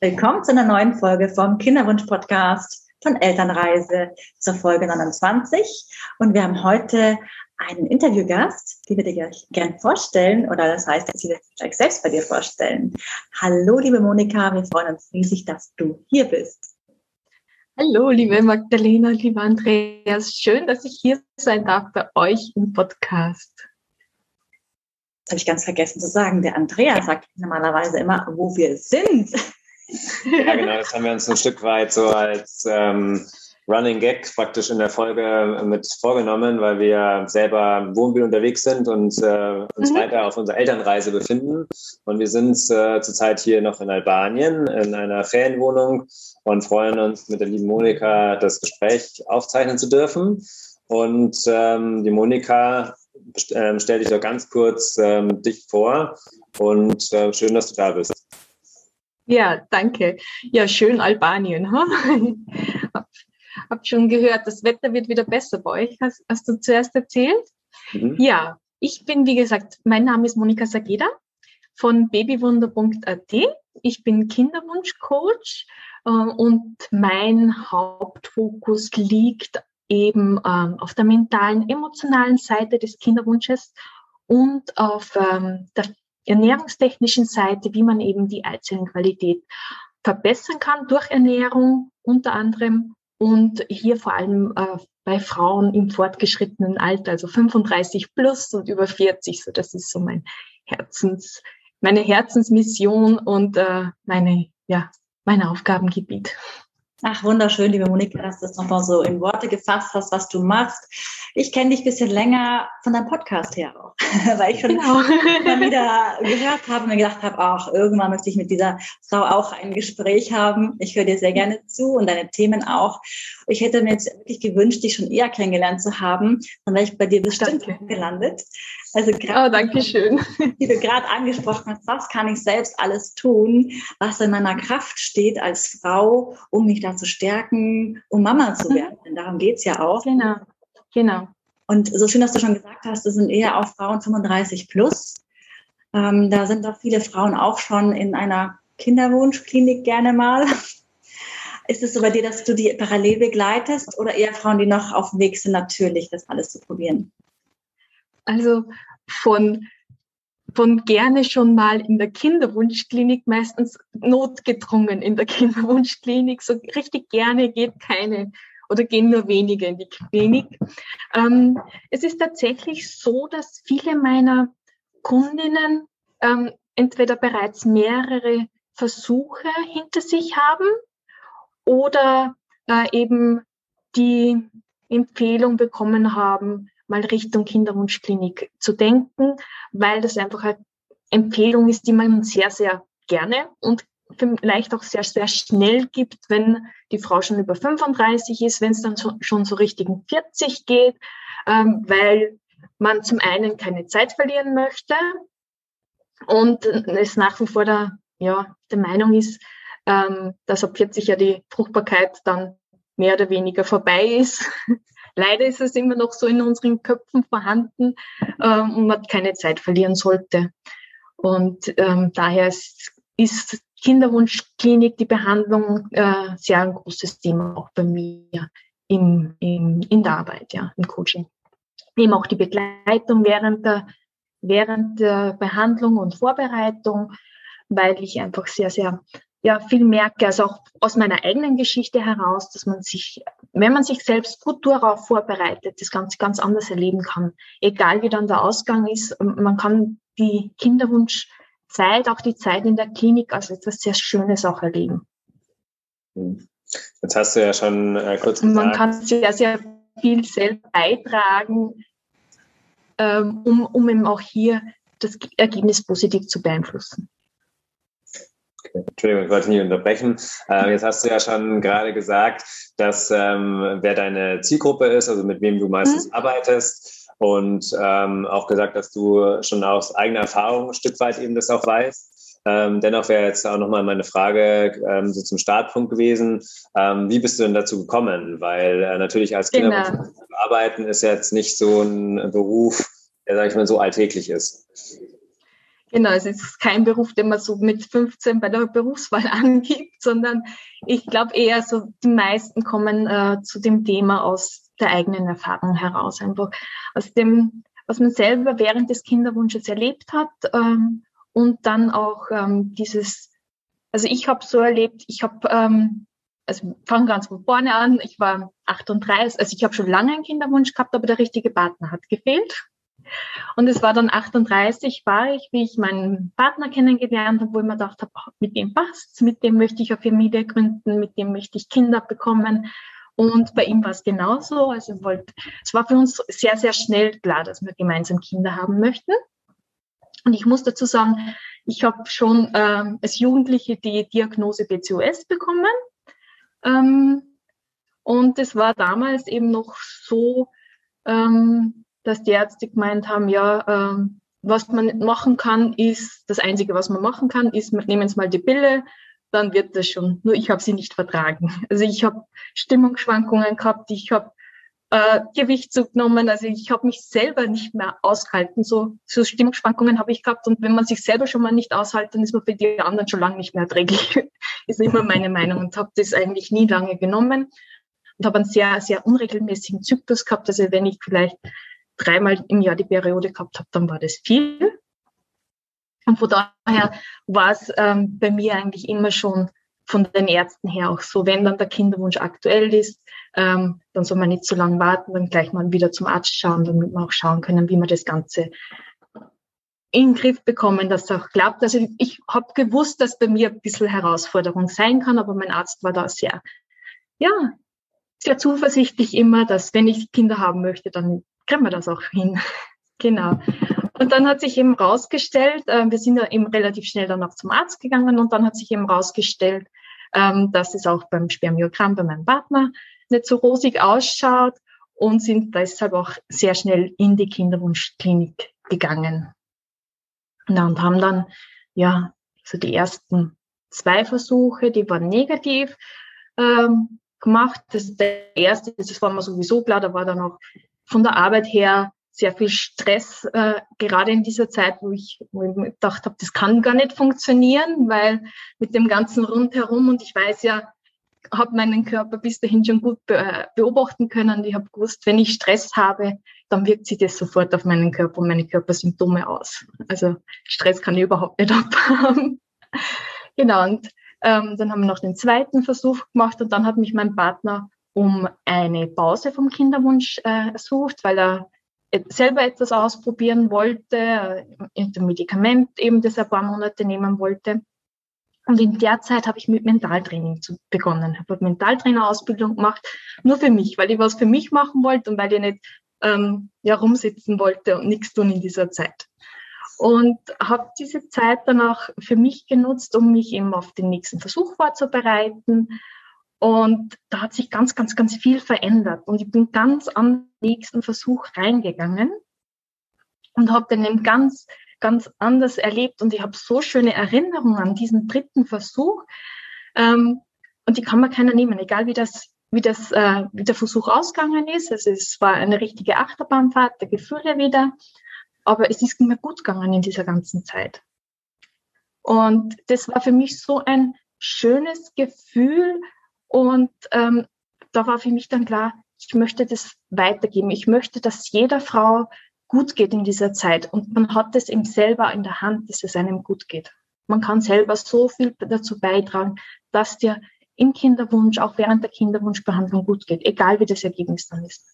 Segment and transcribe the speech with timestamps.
[0.00, 5.60] Willkommen zu einer neuen Folge vom Kinderwunsch-Podcast von Elternreise zur Folge 29.
[6.20, 7.18] Und wir haben heute
[7.56, 12.10] einen Interviewgast, die wir dir gerne vorstellen, oder das heißt, sie wird gleich selbst bei
[12.10, 12.94] dir vorstellen.
[13.40, 16.76] Hallo, liebe Monika, wir freuen uns riesig, dass du hier bist.
[17.76, 20.30] Hallo, liebe Magdalena, lieber Andreas.
[20.32, 23.66] Schön, dass ich hier sein darf bei euch im Podcast.
[25.24, 26.42] Das habe ich ganz vergessen zu sagen.
[26.42, 29.34] Der Andreas sagt normalerweise immer, wo wir sind.
[29.88, 33.26] Ja, genau, das haben wir uns ein Stück weit so als ähm,
[33.68, 39.16] Running Gag praktisch in der Folge mit vorgenommen, weil wir selber Wohnmobil unterwegs sind und
[39.22, 39.96] äh, uns mhm.
[39.96, 41.66] weiter auf unserer Elternreise befinden.
[42.04, 46.06] Und wir sind äh, zurzeit hier noch in Albanien in einer Ferienwohnung
[46.44, 50.42] und freuen uns mit der lieben Monika das Gespräch aufzeichnen zu dürfen.
[50.86, 52.94] Und ähm, die Monika
[53.50, 56.16] äh, stell dich doch ganz kurz ähm, dich vor
[56.58, 58.17] und äh, schön, dass du da bist.
[59.28, 60.16] Ja, danke.
[60.42, 61.70] Ja, schön Albanien.
[61.70, 61.84] Ha?
[62.94, 63.06] hab,
[63.70, 65.98] hab schon gehört, das Wetter wird wieder besser bei euch.
[66.00, 67.46] Hast, hast du zuerst erzählt?
[67.92, 68.16] Mhm.
[68.18, 71.06] Ja, ich bin, wie gesagt, mein Name ist Monika Sageda
[71.74, 73.34] von babywunder.at.
[73.82, 75.66] Ich bin Kinderwunschcoach
[76.06, 83.74] äh, und mein Hauptfokus liegt eben ähm, auf der mentalen, emotionalen Seite des Kinderwunsches
[84.26, 85.84] und auf ähm, der
[86.28, 89.42] ernährungstechnischen Seite, wie man eben die Eizellenqualität
[90.04, 96.78] verbessern kann durch Ernährung unter anderem und hier vor allem äh, bei Frauen im fortgeschrittenen
[96.78, 99.42] Alter, also 35 plus und über 40.
[99.42, 100.24] So, das ist so mein
[100.64, 101.42] Herzens,
[101.80, 104.90] meine Herzensmission und äh, meine, ja,
[105.24, 106.36] mein Aufgabengebiet.
[107.02, 110.42] Ach, wunderschön, liebe Monika, dass du das nochmal so in Worte gefasst hast, was du
[110.42, 110.92] machst.
[111.36, 113.94] Ich kenne dich ein bisschen länger von deinem Podcast her auch,
[114.38, 114.94] weil ich schon genau.
[114.94, 119.20] mal wieder gehört habe und mir gedacht habe, ach, irgendwann möchte ich mit dieser Frau
[119.20, 120.74] auch ein Gespräch haben.
[120.80, 123.00] Ich höre dir sehr gerne zu und deine Themen auch.
[123.46, 126.98] Ich hätte mir jetzt wirklich gewünscht, dich schon eher kennengelernt zu haben, dann wäre ich
[126.98, 127.86] bei dir bestimmt Danke.
[127.86, 128.42] gelandet.
[128.94, 130.18] Also gerade, oh, danke schön.
[130.58, 133.70] Wie du gerade angesprochen hast, was kann ich selbst alles tun,
[134.00, 138.70] was in meiner Kraft steht als Frau, um mich da zu stärken, um Mama zu
[138.70, 138.74] mhm.
[138.74, 138.98] werden.
[139.04, 140.04] Denn darum geht's ja auch.
[140.04, 140.36] Genau,
[140.94, 141.28] genau.
[141.66, 145.14] Und so schön, dass du schon gesagt hast, das sind eher auch Frauen 35 plus.
[145.92, 150.46] Ähm, da sind doch viele Frauen auch schon in einer Kinderwunschklinik gerne mal.
[151.68, 154.92] Ist es so bei dir, dass du die parallel begleitest oder eher Frauen, die noch
[154.92, 157.12] auf dem Weg sind, natürlich das alles zu probieren?
[158.24, 158.64] Also
[159.06, 159.66] von,
[160.58, 166.42] von gerne schon mal in der Kinderwunschklinik, meistens notgedrungen in der Kinderwunschklinik.
[166.42, 168.32] So richtig gerne geht keine
[168.68, 170.58] oder gehen nur wenige in die Klinik.
[171.14, 171.60] Ähm,
[171.90, 174.52] es ist tatsächlich so, dass viele meiner
[175.02, 175.86] Kundinnen
[176.20, 180.66] ähm, entweder bereits mehrere Versuche hinter sich haben
[181.66, 182.34] oder
[182.66, 183.42] äh, eben
[183.94, 184.42] die
[184.88, 189.36] Empfehlung bekommen haben, mal Richtung Kinderwunschklinik zu denken,
[189.72, 190.58] weil das einfach eine
[191.10, 193.84] Empfehlung ist, die man sehr, sehr gerne und
[194.40, 198.82] vielleicht auch sehr, sehr schnell gibt, wenn die Frau schon über 35 ist, wenn es
[198.82, 200.96] dann schon so Richtung 40 geht,
[201.46, 202.38] ähm, weil
[202.78, 204.94] man zum einen keine Zeit verlieren möchte
[206.26, 209.42] und es nach wie vor der, ja, der Meinung ist,
[209.86, 212.56] ähm, dass ab 40 ja die Fruchtbarkeit dann
[212.96, 214.44] mehr oder weniger vorbei ist
[215.16, 217.94] Leider ist es immer noch so in unseren Köpfen vorhanden
[218.42, 220.50] ähm, und man keine Zeit verlieren sollte.
[221.16, 227.84] Und ähm, daher ist, ist Kinderwunschklinik, die Behandlung äh, sehr ein großes Thema auch bei
[227.84, 228.50] mir
[228.88, 231.26] im, im, in der Arbeit, ja, im Coaching.
[231.96, 233.86] Eben auch die Begleitung während der,
[234.40, 237.12] während der Behandlung und Vorbereitung,
[237.68, 239.00] weil ich einfach sehr, sehr
[239.42, 243.22] ja viel merke, also auch aus meiner eigenen Geschichte heraus, dass man sich,
[243.52, 247.32] wenn man sich selbst gut darauf vorbereitet, das Ganze ganz anders erleben kann.
[247.60, 252.88] Egal wie dann der Ausgang ist, man kann die Kinderwunschzeit, auch die Zeit in der
[252.88, 255.06] Klinik als etwas sehr Schönes auch erleben.
[256.14, 258.56] Jetzt hast du ja schon äh, kurz gesagt.
[258.56, 259.60] Man kann sehr, sehr
[260.00, 261.84] viel selbst beitragen,
[262.98, 264.62] ähm, um, um eben auch hier
[264.98, 267.08] das Ergebnis positiv zu beeinflussen.
[268.74, 270.16] Entschuldigung, ich wollte nicht unterbrechen.
[270.48, 272.44] Äh, jetzt hast du ja schon gerade gesagt,
[272.76, 276.12] dass ähm, wer deine Zielgruppe ist, also mit wem du meistens mhm.
[276.12, 281.34] arbeitest und ähm, auch gesagt, dass du schon aus eigener Erfahrung ein Stück weit eben
[281.34, 282.40] das auch weißt.
[282.46, 286.42] Ähm, dennoch wäre jetzt auch nochmal meine Frage ähm, so zum Startpunkt gewesen.
[286.76, 288.40] Ähm, wie bist du denn dazu gekommen?
[288.40, 290.04] Weil äh, natürlich als Kinder genau.
[290.30, 292.88] arbeiten ist jetzt nicht so ein Beruf,
[293.26, 294.66] der, sag ich mal, so alltäglich ist.
[295.90, 300.42] Genau, es ist kein Beruf, den man so mit 15 bei der Berufswahl angibt, sondern
[300.86, 305.74] ich glaube eher so, die meisten kommen äh, zu dem Thema aus der eigenen Erfahrung
[305.74, 306.50] heraus, einfach
[306.94, 312.74] aus dem, was man selber während des Kinderwunsches erlebt hat ähm, und dann auch ähm,
[312.74, 313.30] dieses,
[313.92, 316.06] also ich habe so erlebt, ich habe, ähm,
[316.46, 320.22] also fange ganz von vorne an, ich war 38, also ich habe schon lange einen
[320.22, 322.68] Kinderwunsch gehabt, aber der richtige Partner hat gefehlt.
[323.56, 327.64] Und es war dann 38 war ich, wie ich meinen Partner kennengelernt habe, wo ich
[327.64, 331.32] mir gedacht habe, mit dem passt mit dem möchte ich eine Familie gründen, mit dem
[331.32, 332.70] möchte ich Kinder bekommen.
[333.16, 334.70] Und bei ihm war es genauso.
[334.70, 335.34] Also wollte,
[335.64, 339.12] es war für uns sehr, sehr schnell klar, dass wir gemeinsam Kinder haben möchten.
[340.24, 341.34] Und ich muss dazu sagen,
[341.64, 345.66] ich habe schon ähm, als Jugendliche die Diagnose BCOS bekommen.
[346.62, 347.22] Ähm,
[348.02, 350.48] und es war damals eben noch so,
[351.04, 356.74] ähm, dass die Ärzte gemeint haben, ja, ähm, was man machen kann, ist, das Einzige,
[356.74, 358.84] was man machen kann, ist, nehmen Sie mal die Pille,
[359.30, 360.20] dann wird das schon.
[360.22, 361.48] Nur ich habe sie nicht vertragen.
[361.70, 362.22] Also ich habe
[362.54, 364.32] Stimmungsschwankungen gehabt, ich habe
[364.90, 368.64] äh, Gewicht zugenommen, also ich habe mich selber nicht mehr ausgehalten.
[368.64, 372.14] So, so Stimmungsschwankungen habe ich gehabt und wenn man sich selber schon mal nicht aushält,
[372.14, 374.18] dann ist man für die anderen schon lange nicht mehr erträglich.
[374.66, 377.50] ist immer meine Meinung und habe das eigentlich nie lange genommen
[378.16, 380.48] und habe einen sehr, sehr unregelmäßigen Zyklus gehabt.
[380.48, 381.36] Also wenn ich vielleicht
[381.98, 384.78] dreimal im Jahr die Periode gehabt habe, dann war das viel.
[386.06, 386.92] Und von daher
[387.26, 389.50] war es ähm, bei mir eigentlich immer schon
[389.84, 393.00] von den Ärzten her auch so, wenn dann der Kinderwunsch aktuell ist,
[393.34, 396.64] ähm, dann soll man nicht zu lange warten, dann gleich mal wieder zum Arzt schauen,
[396.64, 398.50] damit wir auch schauen können, wie wir das Ganze
[399.90, 401.62] in den Griff bekommen, dass es auch klappt.
[401.62, 405.82] Also ich habe gewusst, dass bei mir ein bisschen Herausforderung sein kann, aber mein Arzt
[405.82, 406.42] war da sehr,
[407.18, 407.30] ja,
[408.18, 412.38] sehr zuversichtlich immer, dass wenn ich Kinder haben möchte, dann kriegen wir das auch hin.
[412.98, 413.40] genau.
[413.98, 417.34] Und dann hat sich eben rausgestellt, äh, wir sind ja eben relativ schnell dann auch
[417.34, 419.66] zum Arzt gegangen und dann hat sich eben rausgestellt,
[420.14, 422.70] ähm, dass es auch beim Spermiogramm bei meinem Partner
[423.10, 424.54] nicht so rosig ausschaut
[424.94, 429.32] und sind deshalb auch sehr schnell in die Kinderwunschklinik gegangen.
[430.48, 431.26] Ja, und haben dann,
[431.74, 432.14] ja,
[432.44, 433.36] so die ersten
[433.70, 435.76] zwei Versuche, die waren negativ
[436.36, 437.60] ähm, gemacht.
[437.70, 440.38] Das der erste, das war mir sowieso klar, da war dann auch
[440.88, 445.44] von der Arbeit her sehr viel Stress, äh, gerade in dieser Zeit, wo ich, wo
[445.44, 448.24] ich gedacht habe, das kann gar nicht funktionieren, weil
[448.58, 450.72] mit dem ganzen Rundherum und ich weiß ja,
[451.32, 454.44] habe meinen Körper bis dahin schon gut be beobachten können.
[454.44, 456.14] Ich habe gewusst, wenn ich Stress habe,
[456.48, 459.64] dann wirkt sich das sofort auf meinen Körper und meine Körpersymptome aus.
[459.88, 462.40] Also Stress kann ich überhaupt nicht abhaben.
[463.36, 463.90] genau, und
[464.22, 467.68] ähm, dann haben wir noch den zweiten Versuch gemacht und dann hat mich mein Partner
[467.98, 471.50] um eine Pause vom Kinderwunsch äh, sucht, weil er
[472.10, 474.44] selber etwas ausprobieren wollte, äh,
[474.76, 477.60] ein Medikament eben, das er ein paar Monate nehmen wollte.
[478.46, 482.86] Und in der Zeit habe ich mit Mentaltraining zu, begonnen, habe Mentaltrainerausbildung gemacht,
[483.24, 485.66] nur für mich, weil ich was für mich machen wollte und weil ich nicht
[486.00, 489.08] ähm, ja, rumsitzen wollte und nichts tun in dieser Zeit.
[489.76, 494.20] Und habe diese Zeit dann auch für mich genutzt, um mich eben auf den nächsten
[494.20, 495.80] Versuch vorzubereiten,
[496.38, 499.06] und da hat sich ganz, ganz, ganz viel verändert.
[499.06, 502.12] Und ich bin ganz am nächsten Versuch reingegangen
[503.32, 504.46] und habe den eben ganz,
[504.78, 506.00] ganz anders erlebt.
[506.00, 509.02] Und ich habe so schöne Erinnerungen an diesen dritten Versuch.
[509.74, 510.20] Ähm,
[510.64, 513.88] und die kann man keiner nehmen, egal wie das, wie das, äh, wie der Versuch
[513.88, 514.70] ausgegangen ist.
[514.70, 517.72] Also es war eine richtige Achterbahnfahrt der Gefühle wieder.
[518.44, 520.82] Aber es ist mir gut gegangen in dieser ganzen Zeit.
[522.02, 525.80] Und das war für mich so ein schönes Gefühl,
[526.28, 527.26] und ähm,
[527.72, 530.50] da war für mich dann klar, ich möchte das weitergeben.
[530.50, 532.08] Ich möchte, dass jeder Frau
[532.48, 533.72] gut geht in dieser Zeit.
[533.72, 536.74] Und man hat es eben selber in der Hand, dass es einem gut geht.
[537.06, 539.36] Man kann selber so viel dazu beitragen,
[539.70, 540.20] dass dir
[540.56, 544.66] im Kinderwunsch, auch während der Kinderwunschbehandlung gut geht, egal wie das Ergebnis dann ist.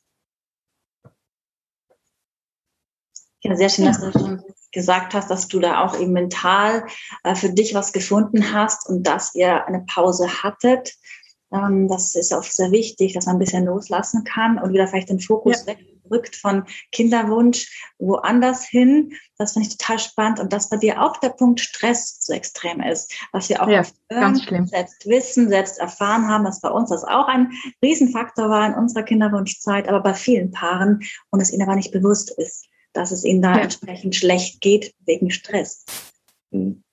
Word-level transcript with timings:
Ja, 3.43 3.55
sehr 3.55 3.69
schön, 3.69 3.85
dass 3.85 4.01
du 4.01 4.11
schon 4.11 4.43
gesagt 4.73 5.13
hast, 5.13 5.31
dass 5.31 5.49
du 5.49 5.61
da 5.61 5.85
auch 5.85 5.99
eben 6.01 6.13
mental 6.13 6.87
äh, 7.23 7.35
für 7.35 7.51
dich 7.51 7.75
was 7.75 7.93
gefunden 7.93 8.55
hast 8.55 8.89
und 8.89 9.07
dass 9.07 9.35
ihr 9.35 9.67
eine 9.67 9.85
Pause 9.87 10.43
hattet. 10.43 10.95
Ähm, 11.55 11.89
das 11.89 12.15
ist 12.15 12.35
auch 12.35 12.43
sehr 12.43 12.71
wichtig, 12.73 13.13
dass 13.13 13.27
man 13.27 13.37
ein 13.37 13.41
bisschen 13.41 13.67
loslassen 13.67 14.25
kann 14.25 14.59
und 14.59 14.73
wieder 14.73 14.89
vielleicht 14.89 15.09
den 15.09 15.21
Fokus 15.21 15.65
ja. 15.67 15.75
wegrückt 15.75 16.35
von 16.35 16.65
Kinderwunsch 16.91 17.93
woanders 17.99 18.65
hin. 18.65 19.13
Das 19.39 19.53
finde 19.53 19.69
ich 19.69 19.77
total 19.77 19.99
spannend 19.99 20.41
und 20.41 20.53
dass 20.53 20.69
bei 20.69 20.77
dir 20.77 21.03
auch 21.03 21.17
der 21.19 21.31
Punkt 21.31 21.61
Stress 21.61 22.21
zu 22.21 22.33
extrem 22.33 22.81
ist, 22.81 23.15
was 23.33 23.49
wir 23.49 23.63
auch 23.63 23.69
ja, 23.69 23.85
ganz 24.09 24.43
schlimm. 24.43 24.67
selbst 24.67 25.07
wissen, 25.07 25.49
selbst 25.49 25.79
erfahren 25.79 26.29
haben, 26.29 26.45
dass 26.45 26.61
bei 26.61 26.71
uns 26.71 26.91
das 26.91 27.05
auch 27.05 27.29
ein 27.29 27.53
Riesenfaktor 27.83 28.49
war 28.49 28.67
in 28.67 28.75
unserer 28.75 29.05
Kinderwunschzeit, 29.05 29.89
aber 29.89 30.01
bei 30.01 30.15
vielen 30.15 30.51
Paaren 30.51 31.01
und 31.31 31.41
es 31.41 31.53
ihnen 31.53 31.63
aber 31.63 31.77
nicht 31.77 31.93
bewusst 31.93 32.31
ist, 32.37 32.67
dass 32.93 33.13
es 33.13 33.25
ihnen 33.25 33.43
da 33.43 33.57
ja. 33.57 33.63
entsprechend 33.63 34.17
schlecht 34.17 34.61
geht 34.61 34.95
wegen 35.07 35.31
Stress. 35.31 35.85
Mhm. 36.51 36.84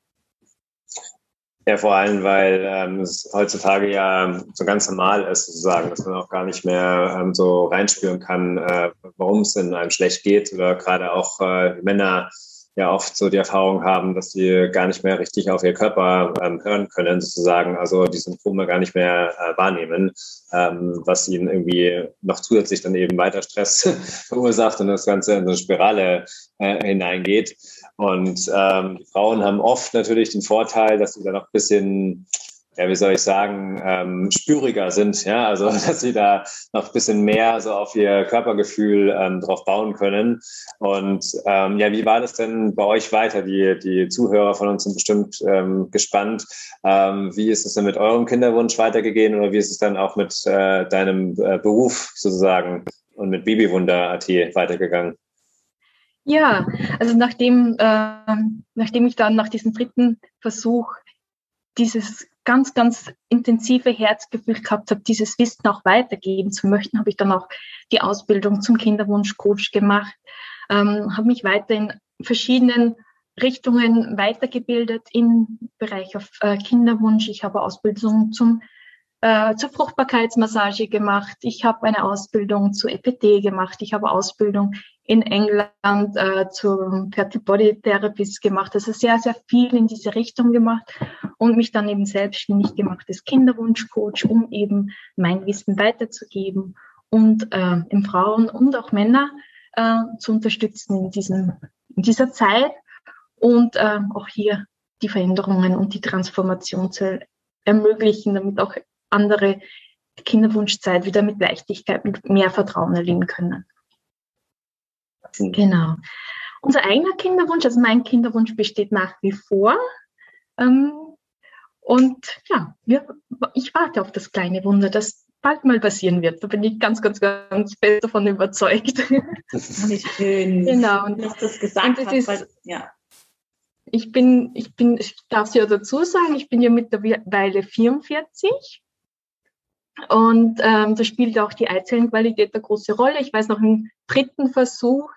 Ja, 1.68 1.78
vor 1.78 1.94
allem, 1.94 2.24
weil 2.24 2.64
ähm, 2.66 3.02
es 3.02 3.30
heutzutage 3.34 3.92
ja 3.92 4.42
so 4.54 4.66
ganz 4.66 4.90
normal 4.90 5.24
ist, 5.24 5.46
sozusagen, 5.46 5.92
dass 5.92 6.04
man 6.06 6.16
auch 6.16 6.30
gar 6.30 6.44
nicht 6.44 6.66
mehr 6.66 7.16
ähm, 7.20 7.36
so 7.36 7.66
reinspüren 7.66 8.20
kann, 8.20 8.58
äh, 8.58 8.90
warum 9.18 9.42
es 9.42 9.56
in 9.56 9.74
einem 9.76 9.92
schlecht 9.92 10.24
geht 10.24 10.52
oder 10.54 10.76
gerade 10.76 11.14
auch 11.14 11.40
äh, 11.40 11.76
Männer 11.84 12.30
ja 12.76 12.92
oft 12.92 13.18
so 13.18 13.30
die 13.30 13.38
Erfahrung 13.38 13.84
haben, 13.84 14.16
dass 14.16 14.32
sie 14.32 14.70
gar 14.72 14.88
nicht 14.88 15.04
mehr 15.04 15.20
richtig 15.20 15.50
auf 15.50 15.64
ihr 15.64 15.74
Körper 15.74 16.34
ähm, 16.42 16.62
hören 16.64 16.88
können, 16.88 17.20
sozusagen, 17.20 17.78
also 17.78 18.06
die 18.06 18.18
Symptome 18.18 18.66
gar 18.66 18.80
nicht 18.80 18.96
mehr 18.96 19.34
äh, 19.38 19.58
wahrnehmen, 19.58 20.12
ähm, 20.54 21.02
was 21.06 21.28
ihnen 21.28 21.50
irgendwie 21.50 22.08
noch 22.22 22.40
zusätzlich 22.40 22.82
dann 22.82 22.96
eben 22.96 23.18
weiter 23.18 23.42
Stress 23.42 24.26
verursacht 24.28 24.80
und 24.80 24.88
das 24.88 25.06
Ganze 25.06 25.34
in 25.34 25.44
so 25.44 25.50
eine 25.50 25.58
Spirale 25.58 26.26
äh, 26.60 26.84
hineingeht. 26.86 27.56
Und 27.98 28.50
ähm, 28.54 28.98
die 28.98 29.06
Frauen 29.06 29.44
haben 29.44 29.62
oft 29.62 29.94
natürlich 29.94 30.32
den 30.32 30.42
Vorteil, 30.42 30.98
dass 30.98 31.14
sie 31.14 31.24
da 31.24 31.32
noch 31.32 31.44
ein 31.44 31.52
bisschen 31.54 32.28
ja, 32.78 32.88
wie 32.88 32.96
soll 32.96 33.14
ich 33.14 33.22
sagen, 33.22 33.82
ähm, 33.84 34.30
spüriger 34.32 34.92
sind, 34.92 35.26
ja, 35.26 35.48
also 35.48 35.66
dass 35.70 36.00
sie 36.00 36.14
da 36.14 36.44
noch 36.74 36.88
ein 36.88 36.94
bisschen 36.94 37.22
mehr 37.22 37.60
so 37.60 37.74
auf 37.74 37.96
ihr 37.96 38.26
Körpergefühl 38.26 39.16
ähm, 39.18 39.42
drauf 39.42 39.66
bauen 39.66 39.94
können. 39.94 40.40
Und 40.80 41.26
ähm, 41.46 41.78
ja, 41.78 41.92
wie 41.92 42.06
war 42.06 42.22
das 42.22 42.34
denn 42.34 42.74
bei 42.74 42.86
euch 42.86 43.12
weiter? 43.12 43.42
Die, 43.42 43.78
die 43.80 44.08
Zuhörer 44.08 44.54
von 44.54 44.70
uns 44.70 44.84
sind 44.84 44.94
bestimmt 44.94 45.42
ähm, 45.46 45.90
gespannt. 45.92 46.46
Ähm, 46.84 47.36
wie 47.36 47.50
ist 47.50 47.66
es 47.66 47.74
denn 47.74 47.86
mit 47.86 47.98
eurem 47.98 48.26
Kinderwunsch 48.26 48.78
weitergegangen 48.78 49.40
oder 49.40 49.52
wie 49.52 49.58
ist 49.58 49.72
es 49.72 49.78
dann 49.78 49.98
auch 49.98 50.16
mit 50.16 50.34
äh, 50.46 50.88
deinem 50.88 51.36
äh, 51.42 51.58
Beruf 51.58 52.12
sozusagen 52.16 52.86
und 53.16 53.30
mit 53.30 53.44
Babywunder.at 53.44 54.30
weitergegangen? 54.30 55.18
Ja, 56.24 56.68
also 57.00 57.16
nachdem, 57.18 57.76
äh, 57.80 58.36
nachdem 58.76 59.06
ich 59.08 59.16
dann 59.16 59.36
nach 59.36 59.50
diesem 59.50 59.74
dritten 59.74 60.20
Versuch 60.40 60.94
dieses 61.78 62.28
ganz, 62.44 62.74
ganz 62.74 63.12
intensive 63.30 63.90
Herzgefühl 63.90 64.56
gehabt 64.56 64.92
habe, 64.92 65.02
dieses 65.02 65.38
Wissen 65.40 65.68
auch 65.68 65.84
weitergeben 65.86 66.52
zu 66.52 66.68
möchten, 66.68 67.00
habe 67.00 67.10
ich 67.10 67.18
dann 67.18 67.32
auch 67.32 67.48
die 67.92 68.02
Ausbildung 68.02 68.62
zum 68.62 68.78
Kinderwunschcoach 68.78 69.72
gemacht, 69.72 70.14
ähm, 70.70 71.16
habe 71.16 71.28
mich 71.28 71.44
weiter 71.44 71.76
in 71.76 71.94
verschiedenen 72.22 72.96
Richtungen 73.42 74.18
weitergebildet 74.18 75.08
im 75.12 75.60
Bereich 75.78 76.16
auf 76.16 76.30
äh, 76.42 76.58
Kinderwunsch. 76.58 77.30
Ich 77.30 77.44
habe 77.44 77.62
Ausbildung 77.62 78.32
zum 78.32 78.62
äh, 79.22 79.56
zur 79.56 79.70
Fruchtbarkeitsmassage 79.70 80.88
gemacht. 80.88 81.38
Ich 81.42 81.64
habe 81.64 81.84
eine 81.84 82.04
Ausbildung 82.04 82.74
zu 82.74 82.88
EPT 82.88 83.44
gemacht. 83.44 83.78
Ich 83.82 83.94
habe 83.94 84.12
Ausbildung 84.12 84.74
in 85.04 85.22
England 85.22 85.70
äh, 86.16 86.50
zum 86.50 87.12
Fertile 87.12 87.44
Body 87.44 87.80
Therapist 87.82 88.42
gemacht. 88.42 88.74
Also 88.74 88.92
sehr, 88.92 89.20
sehr 89.20 89.36
viel 89.48 89.76
in 89.76 89.88
diese 89.88 90.16
Richtung 90.16 90.52
gemacht 90.52 90.92
und 91.38 91.56
mich 91.56 91.72
dann 91.72 91.88
eben 91.88 92.06
selbstständig 92.06 92.76
gemacht 92.76 93.06
als 93.08 93.24
Kinderwunschcoach, 93.24 94.26
um 94.28 94.48
eben 94.52 94.92
mein 95.16 95.46
Wissen 95.46 95.78
weiterzugeben 95.78 96.76
und 97.10 97.54
äh, 97.54 97.82
in 97.90 98.04
Frauen 98.04 98.50
und 98.50 98.76
auch 98.76 98.92
Männer 98.92 99.30
äh, 99.74 100.00
zu 100.18 100.32
unterstützen 100.32 100.98
in, 100.98 101.12
diesem, 101.12 101.54
in 101.96 102.04
dieser 102.04 102.32
Zeit 102.32 102.72
und 103.36 103.76
äh, 103.76 104.00
auch 104.14 104.28
hier 104.28 104.66
die 105.02 105.10
Veränderungen 105.10 105.76
und 105.76 105.94
die 105.94 106.02
Transformation 106.02 106.92
zu 106.92 107.20
ermöglichen, 107.66 108.36
damit 108.36 108.60
auch 108.60 108.76
andere 109.12 109.60
Kinderwunschzeit 110.24 111.06
wieder 111.06 111.22
mit 111.22 111.40
Leichtigkeit, 111.40 112.06
mit 112.06 112.30
mehr 112.30 112.50
Vertrauen 112.50 112.96
erleben 112.96 113.28
können. 113.28 113.66
Mhm. 115.40 115.52
Genau. 115.52 115.96
Unser 116.62 116.84
eigener 116.86 117.16
Kinderwunsch, 117.18 117.66
also 117.66 117.80
mein 117.80 118.04
Kinderwunsch 118.04 118.56
besteht 118.56 118.92
nach 118.92 119.16
wie 119.22 119.32
vor. 119.32 119.78
Ähm, 120.58 120.94
und 121.80 122.42
ja, 122.48 122.76
wir, 122.86 123.08
ich 123.56 123.74
warte 123.74 124.02
auf 124.02 124.12
das 124.12 124.32
kleine 124.32 124.64
Wunder, 124.64 124.90
das 124.90 125.26
bald 125.42 125.66
mal 125.66 125.80
passieren 125.80 126.22
wird. 126.22 126.44
Da 126.44 126.48
bin 126.48 126.64
ich 126.64 126.80
ganz, 126.80 127.02
ganz, 127.02 127.20
ganz 127.20 127.76
fest 127.80 128.04
davon 128.04 128.28
überzeugt. 128.28 129.10
Wie 129.10 130.00
schön. 130.16 130.66
Genau. 130.66 131.06
Und 131.06 131.24
dass 131.24 131.38
das 131.38 131.60
gesagt 131.60 131.98
das 131.98 132.14
ist, 132.14 132.28
weil, 132.28 132.48
ja. 132.64 132.92
Ich 133.86 134.12
bin, 134.12 134.52
ich 134.54 134.76
bin, 134.76 134.98
ich 134.98 135.18
darf 135.28 135.50
es 135.50 135.56
ja 135.56 135.66
dazu 135.66 136.04
sagen, 136.04 136.36
ich 136.36 136.48
bin 136.48 136.62
ja 136.62 136.70
mittlerweile 136.70 137.64
44 137.64 138.84
und 140.10 140.60
ähm, 140.64 140.96
da 140.96 141.04
spielt 141.04 141.38
auch 141.40 141.54
die 141.54 141.70
Eizellenqualität 141.70 142.54
eine 142.54 142.62
große 142.62 142.94
Rolle. 142.94 143.20
Ich 143.20 143.34
weiß 143.34 143.48
noch 143.50 143.60
im 143.60 143.90
dritten 144.08 144.50
Versuch 144.50 145.12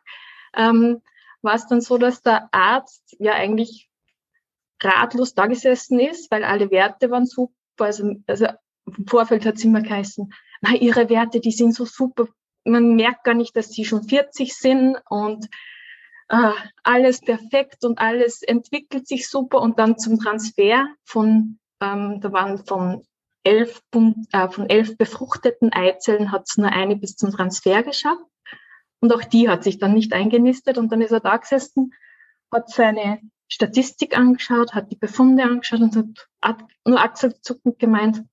ähm, 0.56 1.00
war 1.42 1.54
es 1.54 1.66
dann 1.66 1.80
so, 1.80 1.98
dass 1.98 2.22
der 2.22 2.48
Arzt 2.52 3.16
ja 3.18 3.32
eigentlich 3.32 3.88
ratlos 4.82 5.34
da 5.34 5.46
gesessen 5.46 6.00
ist, 6.00 6.30
weil 6.30 6.44
alle 6.44 6.70
Werte 6.70 7.10
waren 7.10 7.26
super. 7.26 7.52
Also, 7.78 8.16
also 8.26 8.46
im 8.86 9.06
Vorfeld 9.06 9.46
hat 9.46 9.56
es 9.56 9.64
immer 9.64 9.82
geheißen, 9.82 10.32
na, 10.60 10.74
ihre 10.74 11.08
Werte, 11.08 11.40
die 11.40 11.52
sind 11.52 11.74
so 11.74 11.84
super. 11.84 12.26
Man 12.64 12.94
merkt 12.94 13.24
gar 13.24 13.34
nicht, 13.34 13.56
dass 13.56 13.70
sie 13.70 13.84
schon 13.84 14.04
40 14.04 14.54
sind 14.54 14.96
und 15.08 15.48
äh, 16.28 16.52
alles 16.82 17.20
perfekt 17.20 17.84
und 17.84 17.98
alles 17.98 18.42
entwickelt 18.42 19.06
sich 19.06 19.28
super. 19.28 19.60
Und 19.60 19.78
dann 19.78 19.98
zum 19.98 20.18
Transfer 20.18 20.86
von, 21.04 21.58
ähm, 21.80 22.20
da 22.20 22.32
waren 22.32 22.64
von 22.64 23.04
elf, 23.44 23.82
äh, 23.92 24.48
von 24.48 24.68
elf 24.68 24.96
befruchteten 24.96 25.72
Eizellen 25.72 26.32
hat 26.32 26.44
es 26.48 26.56
nur 26.56 26.70
eine 26.70 26.96
bis 26.96 27.16
zum 27.16 27.30
Transfer 27.30 27.82
geschafft. 27.82 28.24
Und 29.00 29.12
auch 29.12 29.22
die 29.22 29.48
hat 29.48 29.64
sich 29.64 29.78
dann 29.78 29.94
nicht 29.94 30.12
eingenistet. 30.12 30.78
Und 30.78 30.90
dann 30.90 31.02
ist 31.02 31.12
er 31.12 31.20
da 31.20 31.36
gesessen, 31.36 31.92
hat 32.50 32.70
seine 32.70 33.20
Statistik 33.48 34.16
angeschaut, 34.16 34.74
hat 34.74 34.90
die 34.90 34.96
Befunde 34.96 35.44
angeschaut 35.44 35.80
und 35.80 36.26
hat 36.42 36.64
nur 36.86 37.00
achselzuckend 37.00 37.78
gemeint, 37.78 38.24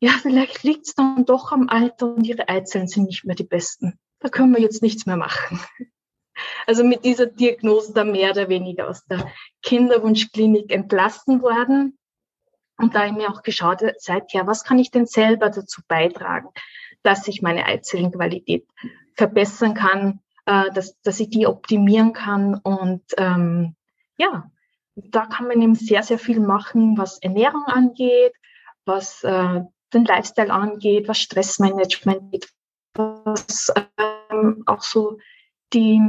ja, 0.00 0.10
vielleicht 0.20 0.64
liegt 0.64 0.88
es 0.88 0.94
dann 0.94 1.24
doch 1.24 1.52
am 1.52 1.68
Alter 1.68 2.12
und 2.14 2.24
ihre 2.24 2.48
Eizellen 2.48 2.88
sind 2.88 3.04
nicht 3.06 3.24
mehr 3.24 3.36
die 3.36 3.44
besten. 3.44 4.00
Da 4.18 4.28
können 4.28 4.52
wir 4.52 4.60
jetzt 4.60 4.82
nichts 4.82 5.06
mehr 5.06 5.16
machen. 5.16 5.60
Also 6.66 6.82
mit 6.82 7.04
dieser 7.04 7.26
Diagnose 7.26 7.92
da 7.92 8.04
mehr 8.04 8.30
oder 8.30 8.48
weniger 8.48 8.88
aus 8.88 9.04
der 9.04 9.30
Kinderwunschklinik 9.62 10.72
entlassen 10.72 11.42
worden. 11.42 11.98
Und 12.82 12.96
da 12.96 13.02
habe 13.02 13.10
ich 13.10 13.14
mir 13.14 13.30
auch 13.30 13.42
geschaut, 13.44 13.80
seither, 13.98 14.48
was 14.48 14.64
kann 14.64 14.80
ich 14.80 14.90
denn 14.90 15.06
selber 15.06 15.50
dazu 15.50 15.82
beitragen, 15.86 16.48
dass 17.04 17.28
ich 17.28 17.40
meine 17.40 17.64
Eizellenqualität 17.64 18.66
verbessern 19.14 19.74
kann, 19.74 20.18
äh, 20.46 20.68
dass, 20.72 21.00
dass 21.02 21.20
ich 21.20 21.30
die 21.30 21.46
optimieren 21.46 22.12
kann. 22.12 22.56
Und 22.56 23.04
ähm, 23.18 23.76
ja, 24.18 24.50
da 24.96 25.26
kann 25.26 25.46
man 25.46 25.62
eben 25.62 25.76
sehr, 25.76 26.02
sehr 26.02 26.18
viel 26.18 26.40
machen, 26.40 26.98
was 26.98 27.18
Ernährung 27.22 27.64
angeht, 27.66 28.32
was 28.84 29.22
äh, 29.22 29.60
den 29.94 30.04
Lifestyle 30.04 30.52
angeht, 30.52 31.06
was 31.06 31.18
Stressmanagement 31.18 32.32
geht, 32.32 32.48
was 32.94 33.72
ähm, 34.28 34.64
auch 34.66 34.82
so 34.82 35.18
die, 35.72 36.02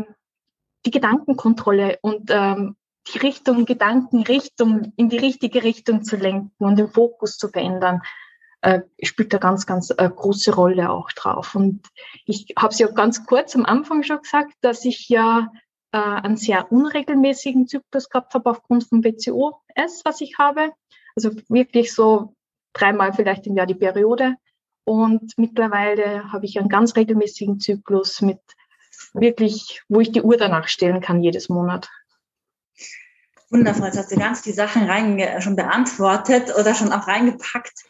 die 0.87 0.91
Gedankenkontrolle 0.91 1.99
und 2.01 2.31
ähm, 2.31 2.77
Richtung, 3.21 3.65
Gedankenrichtung 3.65 4.93
in 4.95 5.09
die 5.09 5.17
richtige 5.17 5.63
Richtung 5.63 6.03
zu 6.03 6.15
lenken 6.15 6.51
und 6.63 6.77
den 6.77 6.89
Fokus 6.89 7.37
zu 7.37 7.49
verändern, 7.49 8.01
äh, 8.61 8.81
spielt 9.01 9.33
da 9.33 9.37
ganz, 9.37 9.65
ganz 9.65 9.89
äh, 9.89 10.09
große 10.09 10.55
Rolle 10.55 10.89
auch 10.89 11.11
drauf. 11.11 11.53
Und 11.55 11.87
ich 12.25 12.53
habe 12.57 12.73
es 12.73 12.79
ja 12.79 12.87
ganz 12.87 13.25
kurz 13.25 13.55
am 13.55 13.65
Anfang 13.65 14.03
schon 14.03 14.21
gesagt, 14.21 14.53
dass 14.61 14.85
ich 14.85 15.09
ja 15.09 15.51
äh, 15.91 15.97
einen 15.97 16.37
sehr 16.37 16.71
unregelmäßigen 16.71 17.67
Zyklus 17.67 18.09
gehabt 18.09 18.33
habe 18.33 18.49
aufgrund 18.49 18.85
von 18.85 19.01
BCOS, 19.01 20.01
was 20.05 20.21
ich 20.21 20.37
habe. 20.37 20.71
Also 21.15 21.31
wirklich 21.49 21.93
so 21.93 22.35
dreimal 22.73 23.13
vielleicht 23.13 23.45
im 23.47 23.57
Jahr 23.57 23.67
die 23.67 23.75
Periode. 23.75 24.35
Und 24.85 25.33
mittlerweile 25.37 26.31
habe 26.31 26.45
ich 26.45 26.57
einen 26.59 26.69
ganz 26.69 26.95
regelmäßigen 26.95 27.59
Zyklus 27.59 28.21
mit 28.21 28.39
wirklich, 29.13 29.81
wo 29.87 29.99
ich 29.99 30.11
die 30.11 30.21
Uhr 30.21 30.37
danach 30.37 30.67
stellen 30.67 31.01
kann 31.01 31.21
jedes 31.21 31.49
Monat. 31.49 31.89
Wundervoll, 33.53 33.85
jetzt 33.85 33.97
hast 33.99 34.11
du 34.11 34.15
ganz 34.15 34.41
die 34.41 34.51
Sachen 34.51 34.89
rein, 34.89 35.23
schon 35.39 35.55
beantwortet 35.55 36.51
oder 36.59 36.73
schon 36.73 36.91
auch 36.91 37.07
reingepackt. 37.07 37.83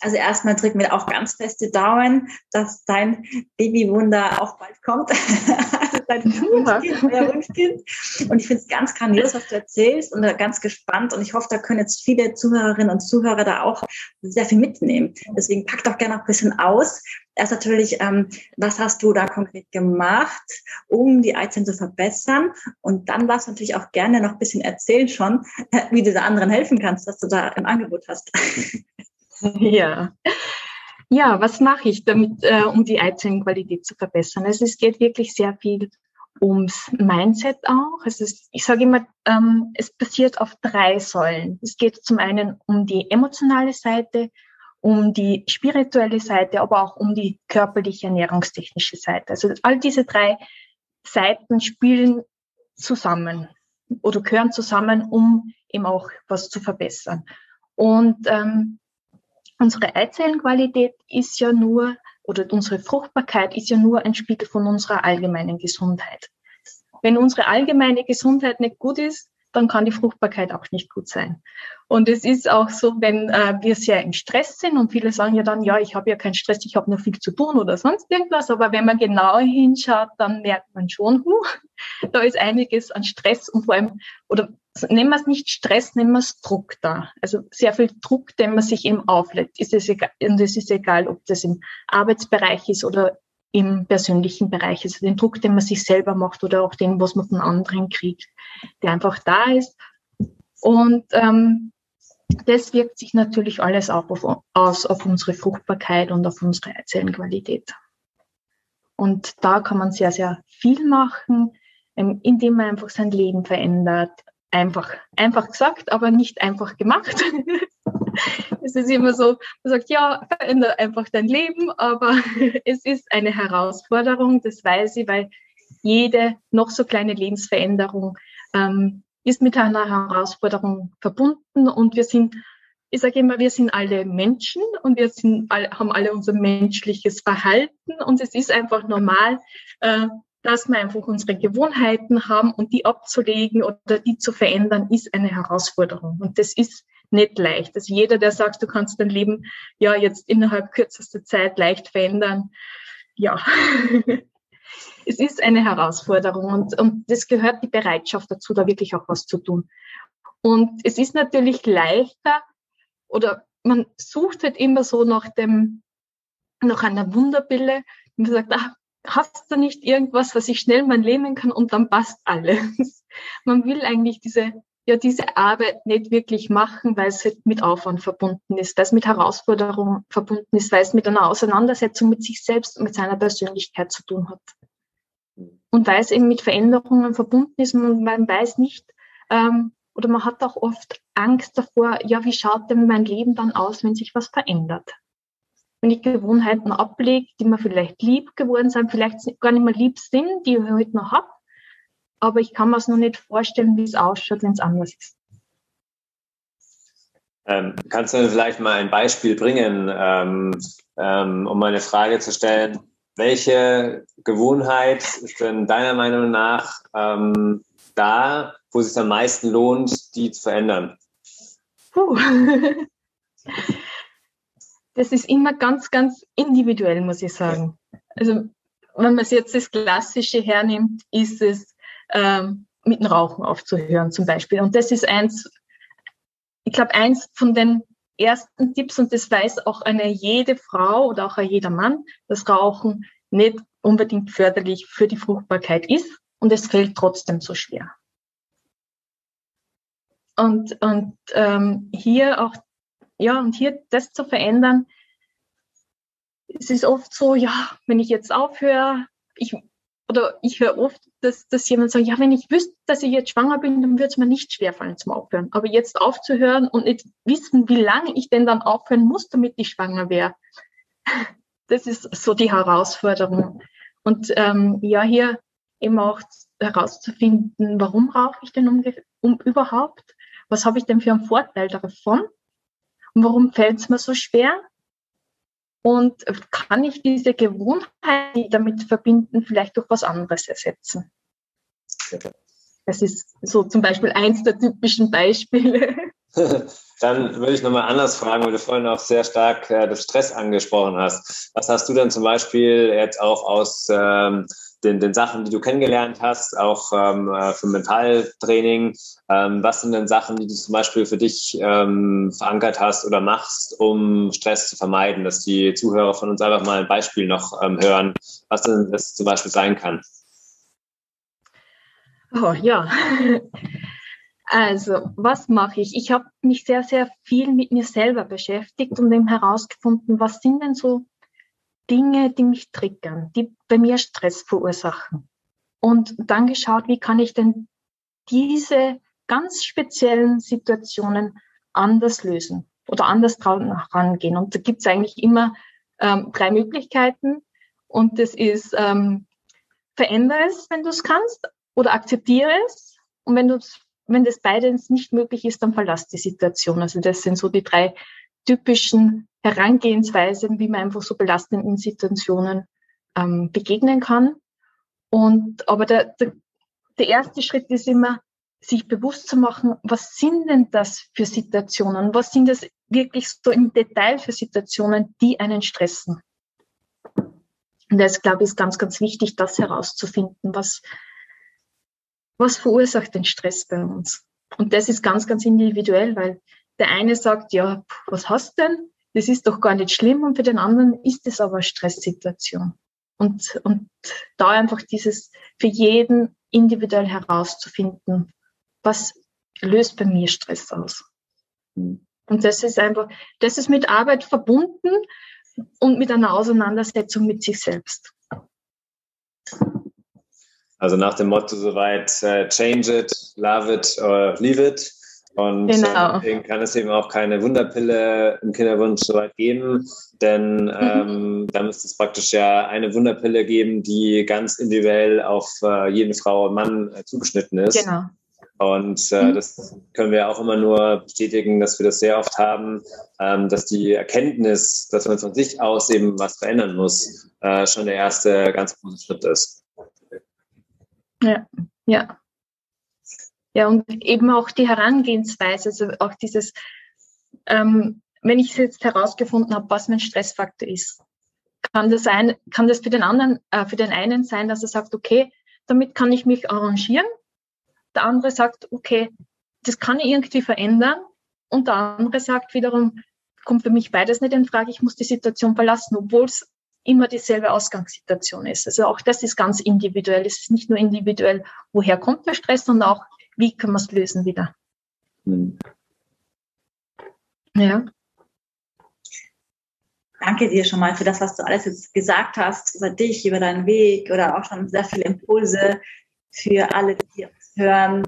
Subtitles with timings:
[0.00, 3.24] Also erstmal drücken wir auch ganz feste Daumen, dass dein
[3.56, 5.10] Babywunder auch bald kommt.
[5.80, 7.82] also dein Wunschkind, euer Wunschkind.
[8.30, 11.12] Und ich finde es ganz grandios, was du erzählst und ganz gespannt.
[11.12, 13.82] Und ich hoffe, da können jetzt viele Zuhörerinnen und Zuhörer da auch
[14.22, 15.14] sehr viel mitnehmen.
[15.36, 17.02] Deswegen packt doch gerne noch ein bisschen aus,
[17.34, 20.42] Erst natürlich, ähm, was hast du da konkret gemacht,
[20.88, 22.52] um die Eizellen zu verbessern?
[22.82, 25.44] Und dann darfst du natürlich auch gerne noch ein bisschen erzählen schon,
[25.90, 28.30] wie du da anderen helfen kannst, was du da im Angebot hast.
[29.58, 30.12] Ja.
[31.10, 34.46] Ja, was mache ich damit, äh, um die Eizellenqualität zu verbessern?
[34.46, 35.90] Also es geht wirklich sehr viel
[36.40, 38.04] ums Mindset auch.
[38.04, 41.58] Also es, ich sage immer, ähm, es basiert auf drei Säulen.
[41.62, 44.30] Es geht zum einen um die emotionale Seite,
[44.82, 49.30] um die spirituelle Seite, aber auch um die körperliche ernährungstechnische Seite.
[49.30, 50.36] Also all diese drei
[51.06, 52.22] Seiten spielen
[52.74, 53.48] zusammen
[54.02, 57.24] oder gehören zusammen, um eben auch was zu verbessern.
[57.76, 58.80] Und ähm,
[59.58, 65.04] unsere Eizellenqualität ist ja nur, oder unsere Fruchtbarkeit ist ja nur ein Spiegel von unserer
[65.04, 66.28] allgemeinen Gesundheit.
[67.02, 71.42] Wenn unsere allgemeine Gesundheit nicht gut ist, dann kann die Fruchtbarkeit auch nicht gut sein.
[71.88, 75.34] Und es ist auch so, wenn äh, wir sehr im Stress sind und viele sagen
[75.34, 77.76] ja dann, ja, ich habe ja keinen Stress, ich habe nur viel zu tun oder
[77.76, 78.50] sonst irgendwas.
[78.50, 81.44] Aber wenn man genauer hinschaut, dann merkt man schon, huh,
[82.12, 84.48] da ist einiges an Stress und vor allem, oder
[84.88, 87.10] nennen wir es nicht Stress, nennen wir es Druck da.
[87.20, 89.58] Also sehr viel Druck, den man sich eben auflädt.
[89.58, 93.18] Ist es egal, und es ist egal, ob das im Arbeitsbereich ist oder
[93.52, 94.84] im persönlichen Bereich.
[94.84, 97.90] Also den Druck, den man sich selber macht oder auch den, was man von anderen
[97.90, 98.26] kriegt,
[98.82, 99.76] der einfach da ist.
[100.60, 101.72] Und ähm,
[102.46, 107.74] das wirkt sich natürlich alles auch auf, aus auf unsere Fruchtbarkeit und auf unsere Zellenqualität.
[108.96, 111.52] Und da kann man sehr, sehr viel machen,
[111.96, 114.12] ähm, indem man einfach sein Leben verändert.
[114.50, 117.14] Einfach, einfach gesagt, aber nicht einfach gemacht.
[118.62, 122.16] es ist immer so, man sagt, ja, verändere einfach dein Leben, aber
[122.64, 125.30] es ist eine Herausforderung, das weiß ich, weil
[125.82, 128.18] jede noch so kleine Lebensveränderung
[128.54, 132.34] ähm, ist mit einer Herausforderung verbunden und wir sind,
[132.90, 137.92] ich sage immer, wir sind alle Menschen und wir sind, haben alle unser menschliches Verhalten
[138.04, 139.38] und es ist einfach normal,
[139.80, 140.08] äh,
[140.42, 145.28] dass wir einfach unsere Gewohnheiten haben und die abzulegen oder die zu verändern, ist eine
[145.28, 146.18] Herausforderung.
[146.20, 147.74] Und das ist nicht leicht.
[147.74, 149.44] Also jeder, der sagt, du kannst dein Leben
[149.78, 152.50] ja jetzt innerhalb kürzester Zeit leicht verändern,
[153.14, 153.38] ja,
[155.06, 159.38] es ist eine Herausforderung und, und gehört die Bereitschaft dazu, da wirklich auch was zu
[159.38, 159.68] tun.
[160.40, 162.42] Und es ist natürlich leichter
[163.08, 165.82] oder man sucht halt immer so nach dem,
[166.60, 167.84] nach einer Wunderbille.
[168.16, 168.74] Und man sagt, ah,
[169.06, 173.04] hast du nicht irgendwas, was ich schnell mal nehmen kann und dann passt alles.
[173.44, 174.52] Man will eigentlich diese
[174.86, 178.92] ja diese Arbeit nicht wirklich machen, weil es halt mit Aufwand verbunden ist, weil es
[178.92, 183.16] mit Herausforderungen verbunden ist, weil es mit einer Auseinandersetzung mit sich selbst und mit seiner
[183.16, 184.40] Persönlichkeit zu tun hat.
[185.70, 188.84] Und weil es eben mit Veränderungen verbunden ist und man weiß nicht,
[189.30, 193.52] ähm, oder man hat auch oft Angst davor, ja, wie schaut denn mein Leben dann
[193.52, 194.90] aus, wenn sich was verändert?
[195.80, 199.98] Wenn ich Gewohnheiten ablege, die mir vielleicht lieb geworden sind, vielleicht gar nicht mehr lieb
[199.98, 201.26] sind, die ich heute noch habe,
[202.22, 205.16] aber ich kann mir es noch nicht vorstellen, wie es ausschaut, wenn es anders ist.
[207.46, 210.56] Ähm, kannst du vielleicht mal ein Beispiel bringen, ähm,
[210.96, 212.78] ähm, um eine Frage zu stellen?
[213.16, 217.64] Welche Gewohnheit ist denn deiner Meinung nach ähm,
[217.96, 220.96] da, wo es sich am meisten lohnt, die zu verändern?
[221.90, 222.16] Puh.
[224.94, 227.78] Das ist immer ganz, ganz individuell, muss ich sagen.
[228.14, 228.44] Also,
[228.94, 231.71] wenn man jetzt das Klassische hernimmt, ist es
[232.12, 234.60] ähm, mit dem Rauchen aufzuhören zum Beispiel.
[234.60, 235.50] Und das ist eins,
[236.64, 237.82] ich glaube, eins von den
[238.18, 243.06] ersten Tipps, und das weiß auch eine jede Frau oder auch jeder Mann, dass Rauchen
[243.30, 247.92] nicht unbedingt förderlich für die Fruchtbarkeit ist und es fällt trotzdem so schwer.
[250.36, 252.54] Und, und ähm, hier auch,
[253.18, 254.86] ja, und hier das zu verändern,
[256.48, 259.54] es ist oft so, ja, wenn ich jetzt aufhöre, ich,
[260.08, 263.30] oder ich höre oft, dass, dass jemand sagt, ja, wenn ich wüsste, dass ich jetzt
[263.30, 265.48] schwanger bin, dann würde es mir nicht schwerfallen zum Aufhören.
[265.52, 269.70] Aber jetzt aufzuhören und nicht wissen, wie lange ich denn dann aufhören muss, damit ich
[269.70, 270.34] schwanger wäre,
[271.68, 273.62] das ist so die Herausforderung.
[274.02, 275.38] Und ähm, ja, hier
[275.80, 276.20] eben auch
[276.60, 278.84] herauszufinden, warum rauche ich denn um,
[279.20, 280.16] um überhaupt?
[280.48, 282.22] Was habe ich denn für einen Vorteil davon?
[283.14, 284.60] Und warum fällt es mir so schwer?
[285.82, 291.10] Und kann ich diese Gewohnheit die damit verbinden, vielleicht durch was anderes ersetzen?
[292.86, 295.96] Das ist so zum Beispiel eins der typischen Beispiele.
[297.00, 300.32] Dann würde ich nochmal anders fragen, weil du vorhin auch sehr stark äh, das Stress
[300.32, 301.50] angesprochen hast.
[301.54, 304.46] Was hast du denn zum Beispiel jetzt auch aus ähm,
[304.84, 308.94] den, den Sachen, die du kennengelernt hast, auch ähm, äh, für Mentaltraining.
[309.28, 313.20] Ähm, was sind denn Sachen, die du zum Beispiel für dich ähm, verankert hast oder
[313.20, 317.62] machst, um Stress zu vermeiden, dass die Zuhörer von uns einfach mal ein Beispiel noch
[317.62, 318.14] ähm, hören,
[318.48, 320.00] was denn das zum Beispiel sein kann?
[322.34, 322.88] Oh ja.
[324.54, 325.96] Also, was mache ich?
[325.96, 330.62] Ich habe mich sehr, sehr viel mit mir selber beschäftigt und eben herausgefunden, was sind
[330.62, 331.06] denn so
[331.90, 335.28] Dinge, die mich triggern, die bei mir Stress verursachen.
[335.80, 337.68] Und dann geschaut, wie kann ich denn
[338.30, 341.38] diese ganz speziellen Situationen
[341.72, 344.36] anders lösen oder anders rangehen.
[344.36, 345.54] Und da gibt es eigentlich immer
[345.98, 347.42] ähm, drei Möglichkeiten.
[347.86, 349.26] Und das ist, ähm,
[349.96, 351.48] verändere es, wenn du es kannst.
[351.74, 352.98] oder akzeptiere es.
[353.24, 353.48] Und wenn
[354.06, 356.82] wenn das beides nicht möglich ist, dann verlass die Situation.
[356.82, 357.94] Also das sind so die drei
[358.44, 362.64] typischen Herangehensweisen, wie man einfach so belastenden Situationen
[363.16, 364.36] ähm, begegnen kann.
[365.10, 366.32] Und aber der, der,
[366.98, 368.20] der erste Schritt ist immer,
[368.60, 372.14] sich bewusst zu machen, was sind denn das für Situationen?
[372.14, 376.22] Was sind das wirklich so im Detail für Situationen, die einen stressen?
[377.16, 380.80] Und das, glaube ich, ist ganz, ganz wichtig, das herauszufinden, was,
[382.38, 384.24] was verursacht den Stress bei uns?
[384.56, 386.40] Und das ist ganz, ganz individuell, weil
[386.78, 388.91] der eine sagt, ja, was hast denn?
[389.14, 390.22] Das ist doch gar nicht schlimm.
[390.22, 392.74] Und für den anderen ist es aber eine Stresssituation.
[393.18, 393.88] Und, und
[394.36, 398.32] da einfach dieses für jeden individuell herauszufinden,
[398.82, 399.14] was
[399.60, 401.04] löst bei mir Stress aus.
[401.74, 404.90] Und das ist einfach, das ist mit Arbeit verbunden
[405.80, 408.12] und mit einer Auseinandersetzung mit sich selbst.
[410.78, 414.92] Also nach dem Motto soweit, uh, change it, love it or leave it.
[415.34, 416.18] Und genau.
[416.18, 419.88] deswegen kann es eben auch keine Wunderpille im Kinderwunsch soweit geben,
[420.20, 420.70] denn mhm.
[420.78, 426.12] ähm, da müsste es praktisch ja eine Wunderpille geben, die ganz individuell auf äh, jede
[426.14, 427.82] Frau und Mann äh, zugeschnitten ist.
[427.82, 428.02] Genau.
[428.58, 429.34] Und äh, mhm.
[429.34, 432.82] das können wir auch immer nur bestätigen, dass wir das sehr oft haben,
[433.18, 437.86] ähm, dass die Erkenntnis, dass man von sich aus eben was verändern muss, äh, schon
[437.86, 439.64] der erste ganz große Schritt ist.
[441.22, 441.46] Ja,
[441.86, 442.18] ja.
[443.54, 446.52] Ja, und eben auch die Herangehensweise, also auch dieses,
[447.46, 451.02] ähm, wenn ich jetzt herausgefunden habe, was mein Stressfaktor ist,
[451.72, 454.68] kann das sein, kann das für den anderen, äh, für den einen sein, dass er
[454.68, 455.30] sagt, okay,
[455.66, 457.06] damit kann ich mich arrangieren.
[457.94, 459.10] Der andere sagt, okay,
[459.64, 460.98] das kann ich irgendwie verändern.
[461.48, 463.02] Und der andere sagt wiederum,
[463.44, 466.48] kommt für mich beides nicht in Frage, ich muss die Situation verlassen, obwohl es
[466.84, 468.66] immer dieselbe Ausgangssituation ist.
[468.66, 470.26] Also auch das ist ganz individuell.
[470.26, 473.04] Es ist nicht nur individuell, woher kommt der Stress, sondern auch,
[473.42, 474.54] wie können wir es lösen wieder.
[475.24, 475.58] Mhm.
[477.56, 477.84] Ja.
[480.20, 483.40] Danke dir schon mal für das, was du alles jetzt gesagt hast, über dich, über
[483.40, 485.80] deinen Weg oder auch schon sehr viele Impulse
[486.30, 488.04] für alle, die uns hören.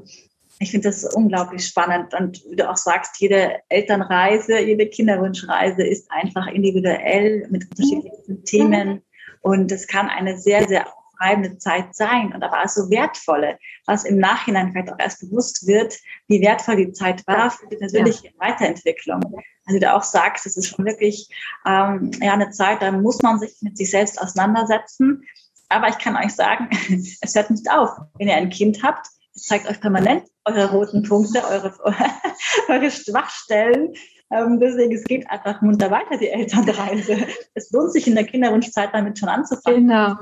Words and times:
Ich 0.60 0.70
finde 0.70 0.88
das 0.88 1.02
unglaublich 1.12 1.66
spannend. 1.66 2.14
Und 2.14 2.44
wie 2.48 2.54
du 2.54 2.70
auch 2.70 2.76
sagst, 2.76 3.20
jede 3.20 3.58
Elternreise, 3.68 4.60
jede 4.60 4.86
Kinderwunschreise 4.86 5.82
ist 5.82 6.08
einfach 6.12 6.46
individuell 6.46 7.48
mit 7.50 7.68
unterschiedlichsten 7.68 8.44
Themen. 8.44 9.02
Und 9.40 9.72
es 9.72 9.88
kann 9.88 10.08
eine 10.08 10.38
sehr, 10.38 10.68
sehr 10.68 10.86
aufreibende 11.14 11.58
Zeit 11.58 11.94
sein 11.94 12.32
und 12.34 12.42
aber 12.42 12.62
auch 12.62 12.68
so 12.68 12.90
wertvolle, 12.90 13.58
was 13.86 14.04
im 14.04 14.18
Nachhinein 14.18 14.72
vielleicht 14.72 14.92
auch 14.92 14.98
erst 14.98 15.20
bewusst 15.20 15.66
wird, 15.66 15.98
wie 16.28 16.40
wertvoll 16.40 16.76
die 16.76 16.92
Zeit 16.92 17.26
war 17.26 17.50
für 17.50 17.66
die 17.68 17.76
persönliche 17.76 18.26
ja. 18.26 18.32
Weiterentwicklung. 18.38 19.20
Also 19.66 19.80
du 19.80 19.94
auch 19.94 20.02
sagst, 20.02 20.46
es 20.46 20.56
ist 20.56 20.68
schon 20.68 20.84
wirklich 20.84 21.28
ähm, 21.66 22.10
ja, 22.20 22.34
eine 22.34 22.50
Zeit, 22.50 22.82
da 22.82 22.92
muss 22.92 23.22
man 23.22 23.38
sich 23.38 23.56
mit 23.60 23.76
sich 23.76 23.90
selbst 23.90 24.20
auseinandersetzen. 24.20 25.22
Aber 25.68 25.88
ich 25.88 25.98
kann 25.98 26.16
euch 26.16 26.34
sagen, 26.34 26.68
es 27.20 27.34
hört 27.34 27.50
nicht 27.50 27.70
auf. 27.70 27.90
Wenn 28.18 28.28
ihr 28.28 28.36
ein 28.36 28.50
Kind 28.50 28.82
habt, 28.82 29.06
es 29.34 29.44
zeigt 29.44 29.68
euch 29.68 29.80
permanent 29.80 30.24
eure 30.44 30.70
roten 30.70 31.02
Punkte, 31.02 31.42
eure, 31.42 31.74
eure 32.68 32.90
Schwachstellen. 32.90 33.94
Ähm, 34.30 34.58
deswegen, 34.60 34.94
es 34.94 35.04
geht 35.04 35.28
einfach 35.30 35.62
munter 35.62 35.90
weiter, 35.90 36.16
die 36.18 36.28
Elternreise. 36.28 37.26
Es 37.54 37.70
lohnt 37.70 37.92
sich 37.92 38.06
in 38.06 38.14
der 38.14 38.24
Kinderwunschzeit 38.24 38.90
damit 38.92 39.18
schon 39.18 39.28
anzufangen. 39.28 39.88
Genau. 39.88 40.16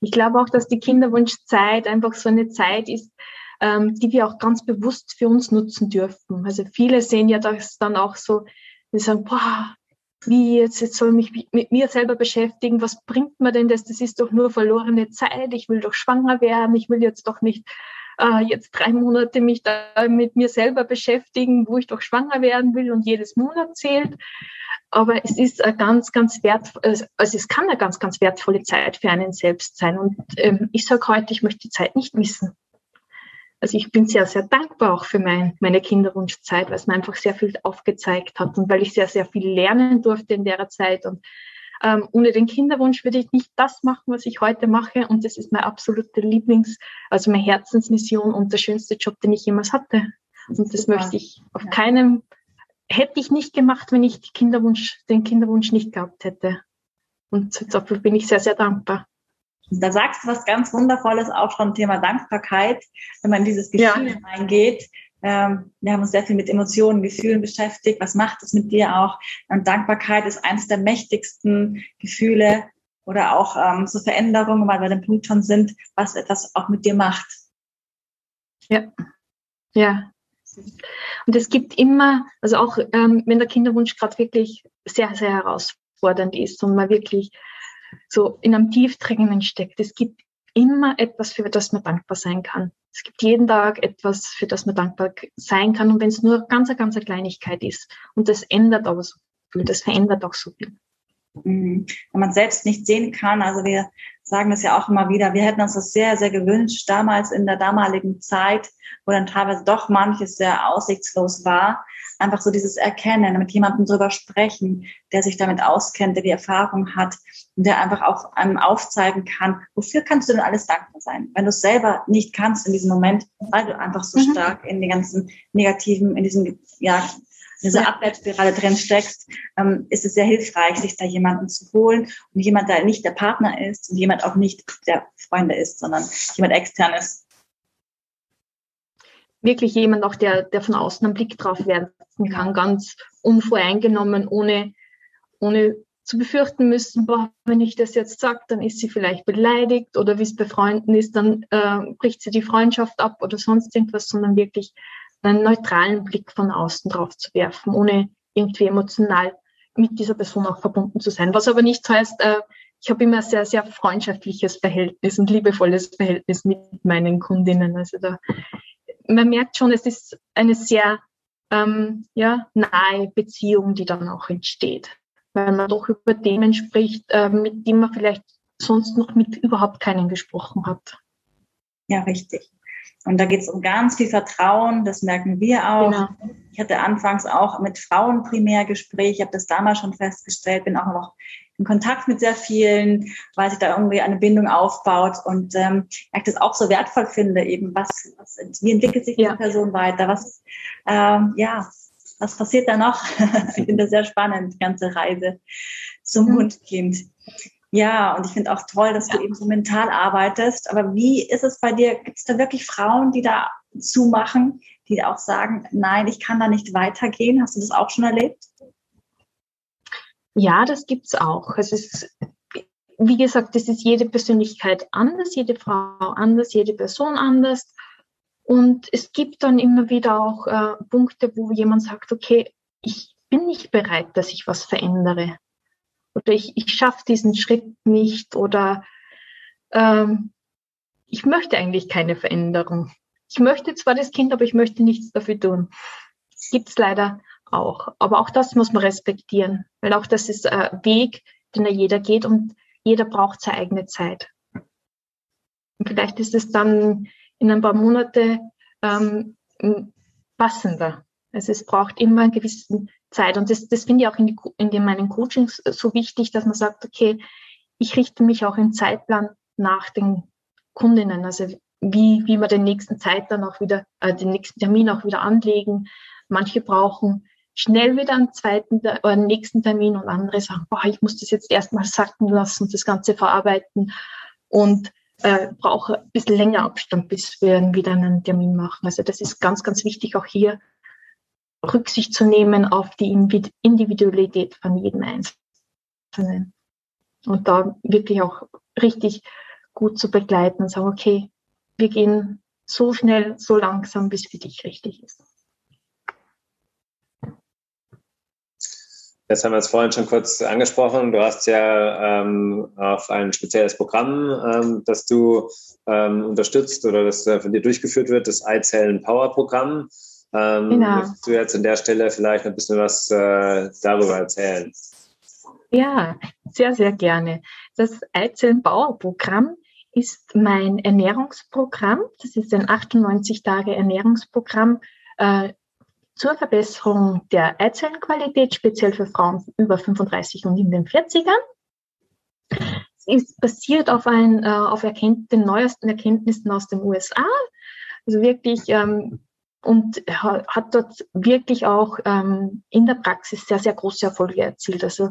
Ich 0.00 0.10
glaube 0.10 0.40
auch, 0.40 0.50
dass 0.50 0.68
die 0.68 0.80
Kinderwunschzeit 0.80 1.86
einfach 1.86 2.12
so 2.12 2.28
eine 2.28 2.48
Zeit 2.48 2.88
ist, 2.88 3.10
ähm, 3.60 3.94
die 3.94 4.12
wir 4.12 4.26
auch 4.26 4.38
ganz 4.38 4.64
bewusst 4.64 5.14
für 5.16 5.28
uns 5.28 5.50
nutzen 5.50 5.88
dürfen. 5.88 6.44
Also 6.44 6.64
viele 6.72 7.00
sehen 7.00 7.28
ja 7.28 7.38
das 7.38 7.78
dann 7.78 7.96
auch 7.96 8.16
so, 8.16 8.44
die 8.92 8.98
sagen, 8.98 9.24
boah, 9.24 9.74
wie 10.26 10.58
jetzt, 10.58 10.80
jetzt 10.80 10.96
soll 10.96 11.18
ich 11.18 11.32
mich 11.32 11.48
mit 11.52 11.72
mir 11.72 11.88
selber 11.88 12.16
beschäftigen, 12.16 12.80
was 12.80 13.02
bringt 13.04 13.38
mir 13.40 13.52
denn 13.52 13.68
das? 13.68 13.84
Das 13.84 14.00
ist 14.00 14.20
doch 14.20 14.30
nur 14.30 14.50
verlorene 14.50 15.10
Zeit, 15.10 15.52
ich 15.52 15.68
will 15.68 15.80
doch 15.80 15.94
schwanger 15.94 16.40
werden, 16.40 16.74
ich 16.76 16.88
will 16.88 17.02
jetzt 17.02 17.26
doch 17.26 17.40
nicht 17.40 17.66
äh, 18.18 18.44
jetzt 18.44 18.70
drei 18.72 18.92
Monate 18.92 19.40
mich 19.40 19.62
da 19.62 19.84
mit 20.08 20.36
mir 20.36 20.48
selber 20.48 20.84
beschäftigen, 20.84 21.66
wo 21.66 21.78
ich 21.78 21.86
doch 21.86 22.00
schwanger 22.00 22.42
werden 22.42 22.74
will 22.74 22.92
und 22.92 23.06
jedes 23.06 23.36
Monat 23.36 23.76
zählt. 23.76 24.16
Aber 24.90 25.24
es 25.24 25.38
ist 25.38 25.64
eine 25.64 25.76
ganz, 25.76 26.12
ganz 26.12 26.42
wertvoll, 26.44 26.82
also 27.16 27.36
es 27.36 27.48
kann 27.48 27.68
eine 27.68 27.76
ganz, 27.76 27.98
ganz 27.98 28.20
wertvolle 28.20 28.62
Zeit 28.62 28.98
für 28.98 29.10
einen 29.10 29.32
selbst 29.32 29.76
sein. 29.76 29.98
Und 29.98 30.16
ähm, 30.36 30.68
ich 30.72 30.86
sage 30.86 31.08
heute, 31.08 31.32
ich 31.32 31.42
möchte 31.42 31.60
die 31.60 31.70
Zeit 31.70 31.96
nicht 31.96 32.14
missen. 32.14 32.56
Also 33.60 33.78
ich 33.78 33.90
bin 33.90 34.06
sehr, 34.06 34.26
sehr 34.26 34.42
dankbar 34.42 34.92
auch 34.92 35.06
für 35.06 35.18
mein, 35.18 35.56
meine 35.58 35.80
Kinderwunschzeit, 35.80 36.68
weil 36.68 36.76
es 36.76 36.86
mir 36.86 36.94
einfach 36.94 37.16
sehr 37.16 37.34
viel 37.34 37.54
aufgezeigt 37.62 38.38
hat 38.38 38.58
und 38.58 38.68
weil 38.68 38.82
ich 38.82 38.92
sehr, 38.92 39.08
sehr 39.08 39.24
viel 39.24 39.48
lernen 39.48 40.02
durfte 40.02 40.34
in 40.34 40.44
der 40.44 40.68
Zeit. 40.68 41.06
Und 41.06 41.24
ähm, 41.84 42.08
ohne 42.12 42.32
den 42.32 42.46
Kinderwunsch 42.46 43.04
würde 43.04 43.18
ich 43.18 43.30
nicht 43.32 43.50
das 43.56 43.82
machen, 43.82 44.04
was 44.06 44.24
ich 44.24 44.40
heute 44.40 44.66
mache. 44.66 45.06
Und 45.06 45.22
das 45.22 45.36
ist 45.36 45.52
meine 45.52 45.66
absolute 45.66 46.22
Lieblings-, 46.22 46.78
also 47.10 47.30
meine 47.30 47.44
Herzensmission 47.44 48.32
und 48.32 48.52
der 48.52 48.58
schönste 48.58 48.94
Job, 48.94 49.20
den 49.20 49.34
ich 49.34 49.44
jemals 49.44 49.72
hatte. 49.74 50.06
Und 50.48 50.72
das 50.72 50.82
Super. 50.82 50.96
möchte 50.96 51.16
ich 51.16 51.42
auf 51.52 51.64
ja. 51.64 51.70
keinem, 51.70 52.22
hätte 52.88 53.20
ich 53.20 53.30
nicht 53.30 53.52
gemacht, 53.52 53.92
wenn 53.92 54.02
ich 54.02 54.32
Kinderwunsch, 54.32 54.98
den 55.10 55.24
Kinderwunsch 55.24 55.72
nicht 55.72 55.92
gehabt 55.92 56.24
hätte. 56.24 56.62
Und 57.30 57.74
dafür 57.74 57.98
bin 57.98 58.14
ich 58.14 58.28
sehr, 58.28 58.40
sehr 58.40 58.54
dankbar. 58.54 59.06
Da 59.70 59.92
sagst 59.92 60.24
du 60.24 60.28
was 60.28 60.44
ganz 60.44 60.72
Wundervolles 60.72 61.30
auch 61.30 61.50
schon 61.50 61.74
Thema 61.74 61.98
Dankbarkeit, 61.98 62.82
wenn 63.22 63.30
man 63.30 63.40
in 63.40 63.46
dieses 63.46 63.70
Gefühl 63.70 64.08
ja. 64.08 64.16
reingeht. 64.24 64.88
Ähm, 65.24 65.72
wir 65.80 65.92
haben 65.92 66.02
uns 66.02 66.10
sehr 66.10 66.22
viel 66.22 66.36
mit 66.36 66.50
Emotionen, 66.50 67.02
Gefühlen 67.02 67.40
beschäftigt. 67.40 67.98
Was 67.98 68.14
macht 68.14 68.42
es 68.42 68.52
mit 68.52 68.70
dir 68.70 68.94
auch? 68.94 69.18
Und 69.48 69.66
Dankbarkeit 69.66 70.26
ist 70.26 70.44
eines 70.44 70.68
der 70.68 70.76
mächtigsten 70.76 71.82
Gefühle 71.98 72.64
oder 73.06 73.38
auch 73.38 73.56
ähm, 73.56 73.86
so 73.86 74.00
Veränderungen, 74.00 74.68
weil 74.68 74.82
wir 74.82 74.90
den 74.90 75.00
Punkt 75.00 75.26
schon 75.26 75.42
sind, 75.42 75.72
was 75.96 76.14
etwas 76.14 76.54
auch 76.54 76.68
mit 76.68 76.84
dir 76.84 76.94
macht. 76.94 77.26
Ja, 78.68 78.92
ja. 79.74 80.10
Und 81.26 81.34
es 81.34 81.48
gibt 81.48 81.78
immer, 81.78 82.26
also 82.42 82.58
auch 82.58 82.76
ähm, 82.92 83.22
wenn 83.24 83.38
der 83.38 83.48
Kinderwunsch 83.48 83.96
gerade 83.96 84.18
wirklich 84.18 84.62
sehr, 84.84 85.14
sehr 85.14 85.32
herausfordernd 85.32 86.36
ist 86.36 86.62
und 86.62 86.74
man 86.74 86.90
wirklich 86.90 87.30
so 88.08 88.38
in 88.42 88.54
einem 88.54 88.70
Tiefdringenden 88.70 89.40
steckt. 89.40 89.80
Es 89.80 89.94
gibt 89.94 90.20
immer 90.54 90.94
etwas, 90.98 91.32
für 91.32 91.50
das 91.50 91.72
man 91.72 91.82
dankbar 91.82 92.16
sein 92.16 92.42
kann. 92.42 92.72
Es 92.92 93.02
gibt 93.02 93.22
jeden 93.22 93.46
Tag 93.46 93.82
etwas, 93.82 94.26
für 94.26 94.46
das 94.46 94.66
man 94.66 94.76
dankbar 94.76 95.14
sein 95.36 95.72
kann. 95.72 95.90
Und 95.90 96.00
wenn 96.00 96.08
es 96.08 96.22
nur 96.22 96.46
ganz, 96.46 96.74
ganz 96.76 96.96
eine 96.96 97.04
Kleinigkeit 97.04 97.62
ist. 97.62 97.92
Und 98.14 98.28
das 98.28 98.44
ändert 98.44 98.86
aber 98.86 99.02
so 99.02 99.16
viel. 99.52 99.64
Das 99.64 99.82
verändert 99.82 100.24
auch 100.24 100.34
so 100.34 100.52
viel. 100.52 100.76
Mhm. 101.42 101.86
Wenn 102.12 102.20
man 102.20 102.32
selbst 102.32 102.64
nicht 102.64 102.86
sehen 102.86 103.12
kann, 103.12 103.42
also 103.42 103.64
wir 103.64 103.90
sagen 104.24 104.50
das 104.50 104.62
ja 104.62 104.78
auch 104.78 104.88
immer 104.88 105.10
wieder. 105.10 105.34
Wir 105.34 105.42
hätten 105.42 105.60
uns 105.60 105.74
das 105.74 105.92
sehr, 105.92 106.16
sehr 106.16 106.30
gewünscht, 106.30 106.88
damals 106.88 107.30
in 107.30 107.46
der 107.46 107.56
damaligen 107.56 108.20
Zeit, 108.22 108.70
wo 109.04 109.12
dann 109.12 109.26
teilweise 109.26 109.64
doch 109.64 109.90
manches 109.90 110.36
sehr 110.36 110.68
aussichtslos 110.70 111.44
war. 111.44 111.84
Einfach 112.18 112.40
so 112.40 112.50
dieses 112.50 112.76
Erkennen, 112.76 113.38
mit 113.38 113.52
jemandem 113.52 113.84
drüber 113.84 114.10
sprechen, 114.10 114.86
der 115.12 115.22
sich 115.22 115.36
damit 115.36 115.62
auskennt, 115.62 116.16
der 116.16 116.22
die 116.22 116.30
Erfahrung 116.30 116.96
hat 116.96 117.16
und 117.56 117.66
der 117.66 117.82
einfach 117.82 118.00
auch 118.02 118.32
einem 118.32 118.56
aufzeigen 118.56 119.26
kann, 119.26 119.60
wofür 119.74 120.00
kannst 120.00 120.28
du 120.28 120.32
denn 120.32 120.42
alles 120.42 120.66
dankbar 120.66 121.00
sein? 121.00 121.28
Wenn 121.34 121.44
du 121.44 121.50
es 121.50 121.60
selber 121.60 122.04
nicht 122.06 122.34
kannst 122.34 122.66
in 122.66 122.72
diesem 122.72 122.90
Moment, 122.90 123.26
weil 123.38 123.66
du 123.66 123.78
einfach 123.78 124.04
so 124.04 124.18
mhm. 124.18 124.32
stark 124.32 124.64
in 124.64 124.80
die 124.80 124.88
ganzen 124.88 125.28
negativen, 125.52 126.16
in 126.16 126.24
diesem, 126.24 126.58
ja, 126.78 127.02
dieser 127.64 127.88
Abwärtsspirale 127.88 128.52
drin 128.52 128.76
steckst, 128.76 129.28
ähm, 129.56 129.86
ist 129.90 130.04
es 130.04 130.14
sehr 130.14 130.24
hilfreich, 130.24 130.76
sich 130.78 130.96
da 130.96 131.04
jemanden 131.04 131.48
zu 131.48 131.72
holen 131.72 132.12
und 132.34 132.40
jemand, 132.40 132.68
der 132.68 132.84
nicht 132.84 133.04
der 133.04 133.12
Partner 133.12 133.66
ist 133.66 133.90
und 133.90 133.96
jemand 133.96 134.24
auch 134.24 134.36
nicht 134.36 134.64
der 134.86 135.06
Freunde 135.16 135.56
ist, 135.56 135.78
sondern 135.78 136.04
jemand 136.36 136.54
externes. 136.54 137.26
Wirklich 139.40 139.74
jemand 139.74 140.04
auch, 140.04 140.14
der, 140.14 140.42
der 140.42 140.60
von 140.60 140.74
außen 140.74 141.04
einen 141.04 141.14
Blick 141.14 141.36
drauf 141.36 141.66
werfen 141.66 142.30
kann, 142.30 142.54
ganz 142.54 142.96
unvoreingenommen, 143.22 144.28
ohne, 144.28 144.72
ohne 145.38 145.76
zu 146.04 146.18
befürchten 146.18 146.68
müssen, 146.68 147.06
boah, 147.06 147.32
wenn 147.44 147.62
ich 147.62 147.76
das 147.76 147.94
jetzt 147.94 148.20
sage, 148.20 148.40
dann 148.48 148.62
ist 148.62 148.78
sie 148.78 148.90
vielleicht 148.90 149.24
beleidigt 149.24 149.96
oder 149.96 150.18
wie 150.18 150.22
es 150.22 150.36
bei 150.36 150.44
Freunden 150.44 150.94
ist, 150.94 151.16
dann 151.16 151.46
äh, 151.50 151.80
bricht 151.98 152.20
sie 152.20 152.30
die 152.30 152.42
Freundschaft 152.42 153.00
ab 153.00 153.22
oder 153.22 153.38
sonst 153.38 153.74
irgendwas, 153.74 154.08
sondern 154.08 154.36
wirklich 154.36 154.74
einen 155.24 155.42
neutralen 155.42 156.04
Blick 156.04 156.32
von 156.32 156.50
außen 156.50 156.90
drauf 156.90 157.16
zu 157.16 157.30
werfen, 157.34 157.74
ohne 157.74 158.08
irgendwie 158.34 158.66
emotional 158.66 159.36
mit 159.76 159.98
dieser 159.98 160.14
Person 160.14 160.46
auch 160.46 160.60
verbunden 160.60 161.00
zu 161.00 161.10
sein. 161.10 161.34
Was 161.34 161.48
aber 161.48 161.62
nicht 161.62 161.88
heißt, 161.88 162.20
äh, 162.20 162.40
ich 162.80 162.90
habe 162.90 163.04
immer 163.04 163.18
ein 163.18 163.22
sehr, 163.22 163.46
sehr 163.46 163.64
freundschaftliches 163.64 164.56
Verhältnis 164.56 165.18
und 165.18 165.30
liebevolles 165.30 165.96
Verhältnis 165.96 166.44
mit 166.44 166.58
meinen 166.84 167.18
Kundinnen. 167.18 167.76
Also 167.76 167.98
da, 167.98 168.18
man 169.08 169.30
merkt 169.30 169.56
schon, 169.56 169.72
es 169.72 169.86
ist 169.86 170.18
eine 170.34 170.54
sehr 170.54 171.00
ähm, 171.50 172.06
ja, 172.14 172.46
nahe 172.54 173.10
Beziehung, 173.14 173.74
die 173.74 173.84
dann 173.86 174.08
auch 174.08 174.28
entsteht, 174.28 174.90
weil 175.32 175.52
man 175.52 175.68
doch 175.68 175.88
über 175.88 176.20
Themen 176.20 176.52
spricht, 176.52 177.04
äh, 177.08 177.30
mit 177.30 177.66
denen 177.66 177.80
man 177.80 177.92
vielleicht 177.92 178.22
sonst 178.60 178.96
noch 178.96 179.14
mit 179.14 179.36
überhaupt 179.36 179.80
keinen 179.80 180.08
gesprochen 180.08 180.66
hat. 180.66 180.98
Ja, 181.88 182.02
richtig. 182.02 182.50
Und 183.04 183.18
da 183.18 183.26
geht 183.26 183.40
es 183.40 183.48
um 183.48 183.60
ganz 183.60 183.96
viel 183.96 184.08
Vertrauen, 184.08 184.84
das 184.84 185.02
merken 185.02 185.40
wir 185.40 185.68
auch. 185.68 185.90
Genau. 185.90 186.08
Ich 186.52 186.60
hatte 186.60 186.78
anfangs 186.78 187.26
auch 187.26 187.60
mit 187.60 187.78
Frauen 187.78 188.22
primär 188.22 188.64
Gespräche, 188.64 189.10
ich 189.10 189.20
habe 189.20 189.32
das 189.32 189.46
damals 189.46 189.80
schon 189.80 189.92
festgestellt, 189.92 190.64
bin 190.64 190.76
auch 190.76 190.86
noch 190.86 191.14
in 191.58 191.64
Kontakt 191.64 192.08
mit 192.08 192.20
sehr 192.20 192.34
vielen, 192.34 193.12
weil 193.36 193.50
sich 193.50 193.58
da 193.58 193.76
irgendwie 193.76 194.00
eine 194.00 194.16
Bindung 194.16 194.48
aufbaut 194.48 195.16
und 195.24 195.54
ähm, 195.54 195.88
ich 196.16 196.22
das 196.24 196.36
auch 196.36 196.54
so 196.54 196.68
wertvoll 196.68 197.06
finde, 197.06 197.44
eben 197.44 197.74
was, 197.74 198.12
was 198.16 198.38
wie 198.62 198.72
entwickelt 198.72 199.04
sich 199.04 199.16
ja. 199.16 199.32
die 199.32 199.36
Person 199.36 199.72
weiter, 199.72 200.08
was 200.08 200.42
ähm, 200.86 201.34
ja, 201.36 201.68
was 202.18 202.36
passiert 202.36 202.68
da 202.68 202.76
noch? 202.76 203.04
ich 203.48 203.54
finde 203.54 203.84
das 203.84 203.90
sehr 203.90 204.04
spannend, 204.04 204.54
die 204.54 204.58
ganze 204.58 204.94
Reise 204.94 205.40
zum 206.02 206.26
mhm. 206.26 206.36
Hundkind. 206.36 206.96
Ja, 207.74 208.16
und 208.16 208.24
ich 208.24 208.30
finde 208.30 208.52
auch 208.52 208.62
toll, 208.70 208.92
dass 208.92 209.08
ja. 209.08 209.16
du 209.16 209.24
eben 209.24 209.34
so 209.34 209.46
mental 209.46 209.90
arbeitest. 209.90 210.70
Aber 210.70 210.94
wie 210.94 211.28
ist 211.28 211.42
es 211.42 211.58
bei 211.58 211.72
dir? 211.72 211.96
Gibt 211.96 212.18
es 212.18 212.24
da 212.24 212.38
wirklich 212.38 212.66
Frauen, 212.66 213.10
die 213.10 213.20
da 213.20 213.50
zumachen, 213.76 214.60
die 214.88 215.02
auch 215.02 215.18
sagen, 215.18 215.66
nein, 215.72 216.06
ich 216.06 216.20
kann 216.20 216.38
da 216.38 216.46
nicht 216.46 216.72
weitergehen? 216.72 217.42
Hast 217.42 217.56
du 217.56 217.60
das 217.60 217.72
auch 217.72 217.90
schon 217.90 218.04
erlebt? 218.04 218.44
Ja, 220.36 220.64
das 220.64 220.86
gibt 220.86 221.06
es 221.06 221.16
auch. 221.16 221.58
Es 221.58 221.72
ist, 221.72 222.16
wie 222.96 223.16
gesagt, 223.16 223.56
es 223.56 223.66
ist 223.66 223.82
jede 223.82 224.08
Persönlichkeit 224.08 224.86
anders, 224.92 225.34
jede 225.34 225.56
Frau 225.56 226.10
anders, 226.14 226.52
jede 226.52 226.74
Person 226.74 227.16
anders. 227.16 227.74
Und 228.44 228.86
es 228.92 229.10
gibt 229.10 229.42
dann 229.42 229.58
immer 229.58 229.90
wieder 229.90 230.20
auch 230.20 230.46
äh, 230.46 230.76
Punkte, 230.90 231.32
wo 231.34 231.50
jemand 231.50 231.82
sagt, 231.82 232.12
okay, 232.12 232.54
ich 232.82 233.16
bin 233.30 233.46
nicht 233.46 233.72
bereit, 233.72 234.16
dass 234.16 234.28
ich 234.28 234.46
was 234.46 234.62
verändere 234.62 235.38
oder 236.14 236.32
ich, 236.32 236.52
ich 236.56 236.72
schaffe 236.72 237.02
diesen 237.06 237.34
Schritt 237.34 237.64
nicht 237.84 238.36
oder 238.36 238.84
ähm, 239.72 240.32
ich 241.06 241.24
möchte 241.24 241.56
eigentlich 241.56 241.88
keine 241.88 242.16
Veränderung. 242.16 242.92
Ich 243.28 243.38
möchte 243.38 243.74
zwar 243.74 243.94
das 243.94 244.10
Kind, 244.10 244.32
aber 244.32 244.44
ich 244.44 244.54
möchte 244.54 244.82
nichts 244.82 245.10
dafür 245.12 245.38
tun. 245.38 245.70
Gibt 246.50 246.68
es 246.68 246.78
leider 246.78 247.20
auch. 247.50 247.88
Aber 247.98 248.20
auch 248.20 248.30
das 248.30 248.54
muss 248.54 248.72
man 248.72 248.82
respektieren, 248.82 249.64
weil 249.80 249.92
auch 249.92 250.06
das 250.06 250.28
ist 250.28 250.46
ein 250.46 250.84
Weg, 250.84 251.22
den 251.54 251.64
ja 251.64 251.70
jeder 251.70 252.00
geht 252.00 252.26
und 252.26 252.54
jeder 252.84 253.04
braucht 253.04 253.40
seine 253.40 253.58
eigene 253.58 253.86
Zeit. 253.86 254.28
Und 254.52 255.88
vielleicht 255.88 256.20
ist 256.20 256.34
es 256.34 256.50
dann 256.50 257.08
in 257.38 257.50
ein 257.50 257.60
paar 257.60 257.74
Monate 257.74 258.38
ähm, 258.82 259.36
passender. 260.36 261.04
Also 261.32 261.52
es 261.52 261.64
braucht 261.66 262.00
immer 262.00 262.22
einen 262.22 262.32
gewissen 262.32 262.90
Zeit. 263.14 263.38
Und 263.38 263.50
das, 263.50 263.68
das 263.68 263.84
finde 263.84 264.04
ich 264.04 264.08
auch 264.08 264.18
in, 264.18 264.26
die, 264.26 264.36
in 264.58 264.84
meinen 264.84 265.08
Coachings 265.08 265.62
so 265.64 265.94
wichtig, 265.94 266.32
dass 266.32 266.44
man 266.44 266.54
sagt, 266.54 266.84
okay, 266.84 267.18
ich 267.78 267.96
richte 267.96 268.22
mich 268.22 268.44
auch 268.44 268.56
im 268.56 268.72
Zeitplan 268.72 269.30
nach 269.56 269.90
den 269.90 270.24
Kundinnen, 270.74 271.24
also 271.24 271.48
wie, 271.80 272.22
wie 272.26 272.40
wir 272.40 272.48
den 272.48 272.64
nächsten 272.64 272.98
Zeit 272.98 273.30
dann 273.30 273.44
auch 273.44 273.60
wieder, 273.60 273.84
äh, 274.00 274.14
den 274.14 274.30
nächsten 274.30 274.58
Termin 274.58 274.90
auch 274.90 275.04
wieder 275.04 275.20
anlegen. 275.20 275.86
Manche 276.28 276.60
brauchen 276.60 277.26
schnell 277.54 277.96
wieder 277.96 278.14
einen 278.14 278.32
zweiten 278.32 278.78
oder 278.78 279.04
äh, 279.04 279.08
einen 279.08 279.26
nächsten 279.26 279.62
Termin 279.62 279.96
und 279.96 280.08
andere 280.08 280.40
sagen, 280.40 280.66
boah, 280.68 280.84
ich 280.84 281.00
muss 281.02 281.18
das 281.18 281.30
jetzt 281.30 281.50
erstmal 281.50 281.84
sacken 281.84 282.28
lassen 282.28 282.64
und 282.64 282.74
das 282.74 282.84
Ganze 282.84 283.14
verarbeiten 283.14 283.92
und 284.48 284.92
äh, 285.22 285.48
brauche 285.58 286.00
ein 286.00 286.10
bisschen 286.10 286.36
länger 286.36 286.64
Abstand, 286.64 287.08
bis 287.08 287.40
wir 287.40 287.60
wieder 287.74 287.92
einen 287.92 288.24
Termin 288.24 288.56
machen. 288.56 288.86
Also 288.86 289.02
das 289.02 289.20
ist 289.20 289.40
ganz, 289.40 289.62
ganz 289.62 289.84
wichtig, 289.84 290.16
auch 290.16 290.26
hier 290.26 290.58
Rücksicht 291.72 292.14
zu 292.14 292.24
nehmen 292.24 292.64
auf 292.64 292.94
die 292.96 293.12
Individualität 293.62 294.56
von 294.56 294.76
jedem 294.78 295.02
Einzelnen. 295.02 296.52
Und 297.26 297.48
da 297.48 297.76
wirklich 297.82 298.20
auch 298.22 298.42
richtig 298.80 299.22
gut 299.72 299.98
zu 299.98 300.10
begleiten 300.10 300.62
und 300.62 300.68
sagen, 300.68 300.88
okay, 300.88 301.30
wir 301.76 301.88
gehen 301.88 302.42
so 302.66 302.92
schnell, 302.92 303.38
so 303.38 303.56
langsam, 303.56 304.08
bis 304.08 304.26
für 304.28 304.38
dich 304.38 304.64
richtig 304.64 305.02
ist. 305.02 305.22
Jetzt 309.26 309.42
haben 309.42 309.52
wir 309.52 309.58
es 309.58 309.68
vorhin 309.68 309.90
schon 309.90 310.06
kurz 310.06 310.42
angesprochen. 310.42 311.10
Du 311.10 311.20
hast 311.20 311.46
ja 311.46 312.20
ähm, 312.20 312.68
auf 312.76 313.10
ein 313.10 313.32
spezielles 313.32 313.76
Programm, 313.76 314.30
ähm, 314.30 314.82
das 314.84 315.06
du 315.06 315.48
ähm, 315.86 316.26
unterstützt 316.26 316.84
oder 316.84 317.04
das 317.04 317.26
äh, 317.26 317.40
von 317.40 317.50
dir 317.52 317.62
durchgeführt 317.62 318.10
wird, 318.10 318.28
das 318.28 318.44
Eizellen 318.44 319.02
Power 319.02 319.32
Programm. 319.32 319.88
Ähm, 320.34 320.70
genau. 320.70 320.96
Möchtest 320.96 321.26
du 321.26 321.30
jetzt 321.30 321.54
an 321.54 321.62
der 321.62 321.76
Stelle 321.76 322.10
vielleicht 322.10 322.44
ein 322.44 322.54
bisschen 322.54 322.78
was 322.78 323.08
äh, 323.10 323.70
darüber 323.82 324.18
erzählen? 324.18 324.72
Ja, 325.70 326.16
sehr, 326.50 326.74
sehr 326.74 326.92
gerne. 326.92 327.42
Das 327.76 328.00
Eizellenbauerprogramm 328.12 329.56
ist 329.92 330.34
mein 330.34 330.78
Ernährungsprogramm. 330.78 332.00
Das 332.20 332.34
ist 332.36 332.52
ein 332.52 332.68
98 332.68 333.42
Tage 333.42 333.76
Ernährungsprogramm 333.76 334.80
äh, 335.18 335.52
zur 336.16 336.34
Verbesserung 336.34 337.22
der 337.30 337.60
Eizellenqualität, 337.60 338.54
speziell 338.54 338.92
für 338.92 339.06
Frauen 339.06 339.44
über 339.56 339.78
35 339.78 340.46
und 340.46 340.58
in 340.58 340.70
den 340.70 340.84
40ern. 340.84 341.32
Es 342.96 343.06
ist 343.06 343.40
basiert 343.40 343.90
auf, 343.90 344.06
ein, 344.06 344.42
äh, 344.42 344.48
auf 344.48 344.82
den 344.82 345.44
neuesten 345.44 345.88
Erkenntnissen 345.88 346.50
aus 346.50 346.66
den 346.68 346.82
USA. 346.82 347.26
Also 348.06 348.20
wirklich 348.20 348.62
ähm, 348.68 349.23
und 349.64 350.02
hat 350.06 350.74
dort 350.74 351.04
wirklich 351.12 351.66
auch 351.66 351.98
ähm, 352.04 352.62
in 352.70 352.86
der 352.86 352.94
Praxis 352.94 353.46
sehr, 353.46 353.58
sehr 353.58 353.74
große 353.74 354.06
Erfolge 354.06 354.42
erzielt. 354.42 354.84
Also 354.84 355.10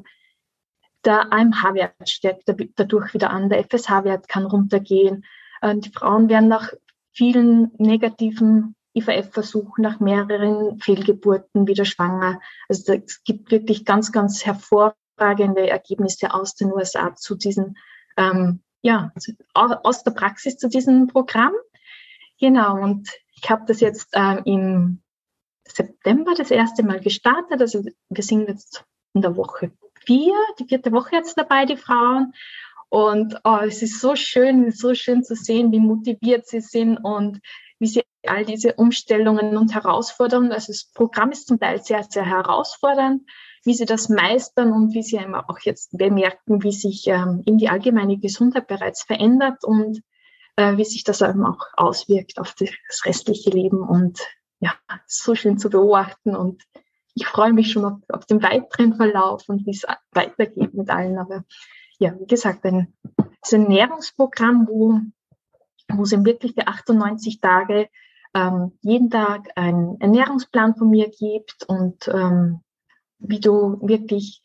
der 1.05 1.33
AMH-Wert 1.33 2.09
stärkt 2.09 2.43
dadurch 2.75 3.13
wieder 3.13 3.29
an, 3.29 3.49
der 3.49 3.63
FSH-Wert 3.63 4.27
kann 4.27 4.45
runtergehen. 4.45 5.25
Äh, 5.61 5.75
die 5.77 5.91
Frauen 5.91 6.29
werden 6.29 6.47
nach 6.47 6.71
vielen 7.11 7.71
negativen 7.77 8.75
IVF-Versuchen, 8.95 9.81
nach 9.81 9.99
mehreren 9.99 10.79
Fehlgeburten 10.79 11.67
wieder 11.67 11.85
schwanger. 11.85 12.39
Also 12.69 12.93
es 12.93 13.23
gibt 13.23 13.51
wirklich 13.51 13.85
ganz, 13.85 14.11
ganz 14.11 14.45
hervorragende 14.45 15.69
Ergebnisse 15.69 16.33
aus 16.33 16.55
den 16.55 16.71
USA 16.71 17.15
zu 17.15 17.35
diesen, 17.35 17.77
ähm, 18.17 18.61
ja, 18.81 19.11
aus 19.55 20.03
der 20.03 20.11
Praxis 20.11 20.57
zu 20.57 20.69
diesem 20.69 21.07
Programm. 21.07 21.53
Genau, 22.39 22.81
und 22.81 23.09
ich 23.43 23.49
habe 23.49 23.65
das 23.67 23.81
jetzt 23.81 24.09
ähm, 24.13 24.41
im 24.45 25.01
September 25.67 26.33
das 26.35 26.49
erste 26.49 26.83
Mal 26.83 27.01
gestartet. 27.01 27.59
Also 27.59 27.83
wir 28.09 28.23
sind 28.23 28.47
jetzt 28.47 28.85
in 29.13 29.21
der 29.21 29.35
Woche 29.35 29.71
vier, 30.05 30.33
die 30.59 30.65
vierte 30.65 30.91
Woche 30.91 31.15
jetzt 31.15 31.37
dabei, 31.37 31.65
die 31.65 31.77
Frauen. 31.77 32.33
Und 32.89 33.35
oh, 33.43 33.59
es 33.65 33.81
ist 33.81 33.99
so 33.99 34.15
schön, 34.15 34.71
so 34.71 34.93
schön 34.93 35.23
zu 35.23 35.35
sehen, 35.35 35.71
wie 35.71 35.79
motiviert 35.79 36.47
sie 36.47 36.61
sind 36.61 36.97
und 36.97 37.39
wie 37.79 37.87
sie 37.87 38.03
all 38.25 38.45
diese 38.45 38.75
Umstellungen 38.75 39.57
und 39.57 39.73
Herausforderungen, 39.73 40.51
also 40.51 40.71
das 40.71 40.85
Programm 40.93 41.31
ist 41.31 41.47
zum 41.47 41.59
Teil 41.59 41.83
sehr, 41.83 42.03
sehr 42.03 42.25
herausfordernd, 42.25 43.23
wie 43.65 43.73
sie 43.73 43.85
das 43.85 44.09
meistern 44.09 44.71
und 44.71 44.93
wie 44.93 45.03
sie 45.03 45.19
auch 45.19 45.59
jetzt 45.63 45.97
bemerken, 45.97 46.63
wie 46.63 46.71
sich 46.71 47.07
ähm, 47.07 47.41
eben 47.45 47.57
die 47.57 47.69
allgemeine 47.69 48.17
Gesundheit 48.17 48.67
bereits 48.67 49.03
verändert 49.03 49.63
und 49.63 50.01
äh, 50.55 50.77
wie 50.77 50.85
sich 50.85 51.03
das 51.03 51.21
eben 51.21 51.45
auch 51.45 51.65
auswirkt 51.75 52.39
auf 52.39 52.53
das 52.55 53.05
restliche 53.05 53.49
Leben 53.49 53.81
und 53.81 54.19
ja, 54.59 54.73
so 55.07 55.35
schön 55.35 55.57
zu 55.57 55.69
beobachten 55.69 56.35
und 56.35 56.63
ich 57.15 57.27
freue 57.27 57.53
mich 57.53 57.71
schon 57.71 57.85
auf, 57.85 57.99
auf 58.09 58.25
den 58.25 58.41
weiteren 58.41 58.95
Verlauf 58.95 59.47
und 59.47 59.65
wie 59.65 59.71
es 59.71 59.85
weitergeht 60.11 60.73
mit 60.73 60.89
allen. 60.89 61.19
Aber 61.19 61.43
ja, 61.99 62.17
wie 62.19 62.25
gesagt, 62.25 62.65
ein, 62.65 62.93
ein 63.17 63.61
Ernährungsprogramm, 63.61 64.67
wo, 64.67 64.99
wo 65.89 66.03
es 66.03 66.11
eben 66.11 66.25
wirklich 66.25 66.53
für 66.53 66.67
98 66.67 67.39
Tage 67.39 67.87
ähm, 68.33 68.77
jeden 68.81 69.11
Tag 69.11 69.49
einen 69.55 70.01
Ernährungsplan 70.01 70.75
von 70.75 70.89
mir 70.89 71.09
gibt 71.09 71.65
und 71.67 72.07
ähm, 72.07 72.61
wie 73.19 73.39
du 73.39 73.79
wirklich 73.81 74.41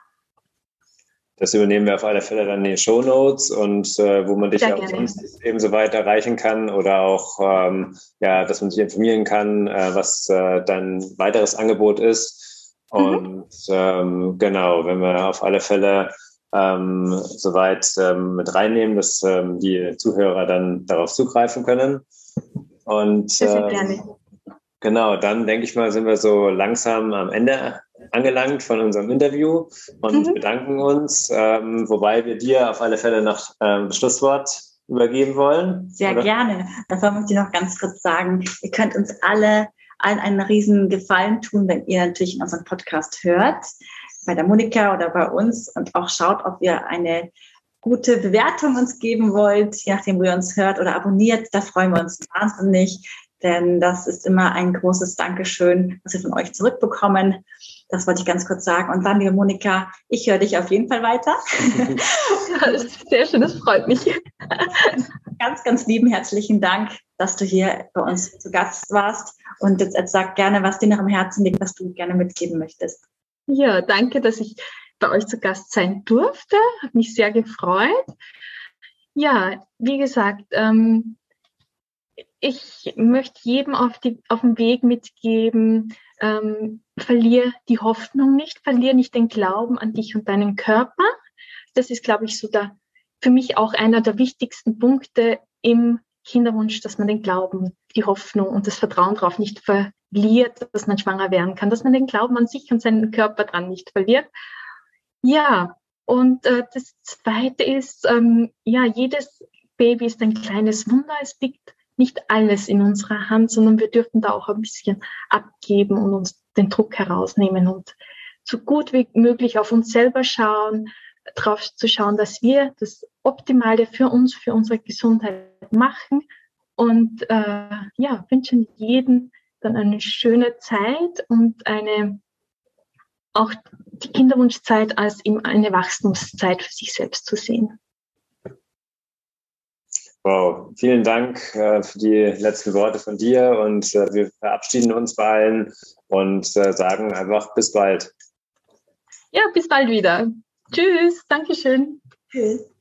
Das 1.39 1.53
übernehmen 1.53 1.85
wir 1.85 1.97
auf 1.97 2.05
alle 2.05 2.23
Fälle 2.23 2.47
dann 2.47 2.65
in 2.65 2.71
die 2.73 2.77
Show 2.79 3.03
Notes 3.03 3.51
und 3.51 3.99
äh, 3.99 4.27
wo 4.27 4.37
man 4.37 4.51
dich 4.51 4.65
auch 4.65 4.89
sonst 4.89 5.39
ebenso 5.45 5.71
weit 5.71 5.93
erreichen 5.93 6.37
kann 6.37 6.71
oder 6.71 7.01
auch, 7.01 7.39
ähm, 7.43 7.95
ja, 8.21 8.47
dass 8.47 8.63
man 8.63 8.71
sich 8.71 8.81
informieren 8.81 9.25
kann, 9.25 9.67
äh, 9.67 9.95
was 9.95 10.31
äh, 10.31 10.65
dein 10.65 11.03
weiteres 11.19 11.55
Angebot 11.55 12.01
ist. 12.01 12.75
Mhm. 12.91 13.01
Und 13.01 13.67
ähm, 13.69 14.39
genau, 14.39 14.87
wenn 14.87 15.01
wir 15.01 15.29
auf 15.29 15.43
alle 15.43 15.61
Fälle 15.61 16.11
ähm, 16.55 17.13
soweit 17.23 17.87
ähm, 17.99 18.37
mit 18.37 18.55
reinnehmen, 18.55 18.97
dass 18.97 19.23
ähm, 19.23 19.61
die 19.61 19.95
Zuhörer 19.99 20.47
dann 20.47 20.87
darauf 20.87 21.13
zugreifen 21.13 21.65
können. 21.65 22.01
Und 22.87 23.41
äh, 23.41 23.99
genau, 24.79 25.17
dann 25.17 25.45
denke 25.47 25.65
ich 25.65 25.75
mal, 25.75 25.91
sind 25.91 26.07
wir 26.07 26.17
so 26.17 26.49
langsam 26.49 27.13
am 27.13 27.31
Ende 27.31 27.81
angelangt 28.13 28.63
von 28.63 28.81
unserem 28.81 29.11
Interview 29.11 29.67
und 30.01 30.29
mhm. 30.29 30.35
bedanken 30.35 30.79
uns, 30.79 31.29
ähm, 31.33 31.89
wobei 31.89 32.25
wir 32.25 32.39
dir 32.39 32.71
auf 32.71 32.81
alle 32.81 32.97
Fälle 32.97 33.23
noch 33.23 33.51
ähm, 33.61 33.91
Schlusswort 33.91 34.49
übergeben 34.87 35.35
wollen. 35.35 35.91
Sehr 35.91 36.13
oder? 36.13 36.23
gerne. 36.23 36.69
Davor 36.89 37.11
möchte 37.11 37.33
ich 37.33 37.39
noch 37.39 37.51
ganz 37.51 37.77
kurz 37.77 38.01
sagen, 38.03 38.45
ihr 38.63 38.71
könnt 38.71 38.95
uns 38.95 39.13
alle 39.21 39.67
allen 39.99 40.21
einen 40.21 40.41
riesen 40.41 40.89
Gefallen 40.89 41.41
tun, 41.43 41.67
wenn 41.67 41.85
ihr 41.87 42.07
natürlich 42.07 42.37
in 42.37 42.43
unseren 42.43 42.65
Podcast 42.65 43.19
hört, 43.25 43.65
bei 44.27 44.35
der 44.35 44.45
Monika 44.45 44.95
oder 44.95 45.11
bei 45.11 45.29
uns 45.29 45.69
und 45.75 45.93
auch 45.97 46.09
schaut, 46.09 46.45
ob 46.45 46.59
ihr 46.61 46.87
eine 46.87 47.33
gute 47.81 48.17
Bewertung 48.17 48.77
uns 48.77 48.99
geben 48.99 49.33
wollt, 49.33 49.77
je 49.77 49.95
nachdem, 49.95 50.19
wo 50.19 50.25
ihr 50.25 50.35
uns 50.35 50.57
hört 50.57 50.81
oder 50.81 50.97
abonniert, 50.97 51.49
da 51.53 51.61
freuen 51.61 51.93
wir 51.93 52.01
uns 52.01 52.19
wahnsinnig, 52.35 53.09
denn 53.43 53.81
das 53.81 54.07
ist 54.07 54.27
immer 54.27 54.53
ein 54.53 54.73
großes 54.73 55.15
Dankeschön, 55.15 56.01
was 56.03 56.15
wir 56.15 56.21
von 56.21 56.35
euch 56.35 56.53
zurückbekommen. 56.53 57.45
Das 57.89 58.07
wollte 58.07 58.21
ich 58.21 58.27
ganz 58.27 58.47
kurz 58.47 58.65
sagen. 58.65 58.93
Und 58.93 59.05
dann, 59.05 59.21
liebe 59.21 59.33
Monika, 59.33 59.93
ich 60.09 60.29
höre 60.29 60.39
dich 60.39 60.59
auf 60.59 60.71
jeden 60.71 60.89
Fall 60.89 61.03
weiter. 61.03 61.37
Das 62.65 62.85
ist 62.85 63.09
sehr 63.11 63.27
schön, 63.27 63.43
das 63.43 63.55
freut 63.59 63.87
mich. 63.87 64.05
Ganz, 65.39 65.63
ganz 65.63 65.87
lieben 65.87 66.09
herzlichen 66.09 66.61
Dank, 66.61 66.91
dass 67.19 67.37
du 67.37 67.45
hier 67.45 67.89
bei 67.93 68.01
uns 68.01 68.39
zu 68.39 68.51
Gast 68.51 68.91
warst. 68.91 69.39
Und 69.61 69.81
jetzt 69.81 70.11
sag 70.11 70.37
gerne, 70.37 70.63
was 70.63 70.79
dir 70.79 70.89
noch 70.89 70.99
am 70.99 71.09
Herzen 71.09 71.45
liegt, 71.45 71.61
was 71.61 71.75
du 71.75 71.93
gerne 71.93 72.15
mitgeben 72.15 72.59
möchtest. 72.59 73.05
Ja, 73.47 73.83
danke, 73.83 74.21
dass 74.21 74.41
ich 74.41 74.57
bei 74.99 75.11
euch 75.11 75.27
zu 75.27 75.39
Gast 75.39 75.73
sein 75.73 76.05
durfte. 76.05 76.57
Hat 76.83 76.95
mich 76.95 77.15
sehr 77.15 77.33
gefreut. 77.33 78.07
Ja, 79.15 79.67
wie 79.79 79.99
gesagt, 79.99 80.45
ähm, 80.53 81.17
ich 82.41 82.93
möchte 82.97 83.41
jedem 83.43 83.75
auf, 83.75 83.99
die, 83.99 84.23
auf 84.29 84.43
dem 84.43 84.59
Weg 84.59 84.83
mitgeben, 84.83 85.95
ähm, 86.21 86.83
verlier 86.99 87.53
die 87.69 87.79
Hoffnung 87.79 88.37
nicht, 88.37 88.61
verlier 88.63 88.95
nicht 88.95 89.15
den 89.15 89.29
Glauben 89.29 89.79
an 89.79 89.93
dich 89.93 90.15
und 90.15 90.29
deinen 90.29 90.57
Körper. 90.57 91.05
Das 91.75 91.91
ist, 91.91 92.05
glaube 92.05 92.25
ich, 92.25 92.39
so 92.39 92.49
der, 92.49 92.79
für 93.23 93.31
mich 93.31 93.57
auch 93.57 93.75
einer 93.75 94.01
der 94.01 94.19
wichtigsten 94.19 94.79
Punkte 94.79 95.41
im 95.63 96.01
Kinderwunsch, 96.25 96.81
dass 96.81 96.99
man 96.99 97.09
den 97.09 97.23
Glauben, 97.23 97.77
die 97.95 98.05
Hoffnung 98.05 98.49
und 98.49 98.67
das 98.67 98.79
Vertrauen 98.79 99.15
darauf 99.15 99.39
nicht 99.39 99.61
verliert, 99.61 100.69
dass 100.73 100.87
man 100.87 100.99
schwanger 100.99 101.31
werden 101.31 101.55
kann, 101.55 101.71
dass 101.71 101.85
man 101.85 101.93
den 101.93 102.07
Glauben 102.07 102.37
an 102.37 102.47
sich 102.47 102.71
und 102.73 102.83
seinen 102.83 103.11
Körper 103.11 103.45
dran 103.45 103.69
nicht 103.69 103.91
verliert 103.91 104.27
ja, 105.27 105.77
und 106.05 106.47
äh, 106.47 106.63
das 106.73 106.95
Zweite 107.03 107.65
ist, 107.65 108.07
ähm, 108.09 108.53
ja, 108.65 108.85
jedes 108.85 109.45
Baby 109.77 110.07
ist 110.07 110.23
ein 110.23 110.35
kleines 110.35 110.89
Wunder. 110.89 111.15
Es 111.21 111.37
liegt 111.41 111.75
nicht 111.97 112.31
alles 112.31 112.69
in 112.69 112.81
unserer 112.81 113.29
Hand, 113.29 113.51
sondern 113.51 113.79
wir 113.79 113.91
dürfen 113.91 114.21
da 114.21 114.31
auch 114.31 114.49
ein 114.49 114.61
bisschen 114.61 115.03
abgeben 115.29 115.99
und 115.99 116.15
uns 116.15 116.45
den 116.57 116.71
Druck 116.71 116.97
herausnehmen 116.99 117.67
und 117.67 117.97
so 118.45 118.59
gut 118.59 118.93
wie 118.93 119.09
möglich 119.15 119.59
auf 119.59 119.73
uns 119.73 119.91
selber 119.91 120.23
schauen, 120.23 120.91
darauf 121.35 121.75
zu 121.75 121.89
schauen, 121.89 122.17
dass 122.17 122.41
wir 122.43 122.73
das 122.79 123.05
Optimale 123.25 123.87
für 123.87 124.09
uns, 124.09 124.35
für 124.35 124.55
unsere 124.55 124.79
Gesundheit 124.79 125.73
machen 125.73 126.23
und 126.77 127.29
äh, 127.29 127.69
ja, 127.97 128.25
wünschen 128.31 128.69
jedem 128.77 129.33
dann 129.61 129.77
eine 129.77 130.01
schöne 130.01 130.59
Zeit 130.59 131.25
und 131.29 131.67
eine 131.67 132.21
auch 133.33 133.53
die 134.03 134.13
Kinderwunschzeit 134.13 134.99
als 134.99 135.21
eine 135.45 135.73
Wachstumszeit 135.73 136.63
für 136.63 136.73
sich 136.73 136.93
selbst 136.93 137.27
zu 137.27 137.37
sehen. 137.37 137.79
Wow, 140.23 140.73
vielen 140.77 141.05
Dank 141.05 141.55
äh, 141.55 141.85
für 141.85 142.01
die 142.01 142.25
letzten 142.43 142.75
Worte 142.75 142.99
von 142.99 143.17
dir 143.17 143.61
und 143.61 143.95
äh, 143.95 144.13
wir 144.13 144.31
verabschieden 144.41 144.91
uns 144.93 145.15
bei 145.15 145.25
allen 145.25 145.73
und 146.09 146.45
äh, 146.57 146.73
sagen 146.73 147.13
einfach 147.13 147.55
bis 147.55 147.71
bald. 147.71 148.13
Ja, 149.31 149.43
bis 149.55 149.69
bald 149.69 149.89
wieder. 149.89 150.29
Tschüss, 150.73 151.23
Dankeschön. 151.29 152.01
Tschüss. 152.29 152.76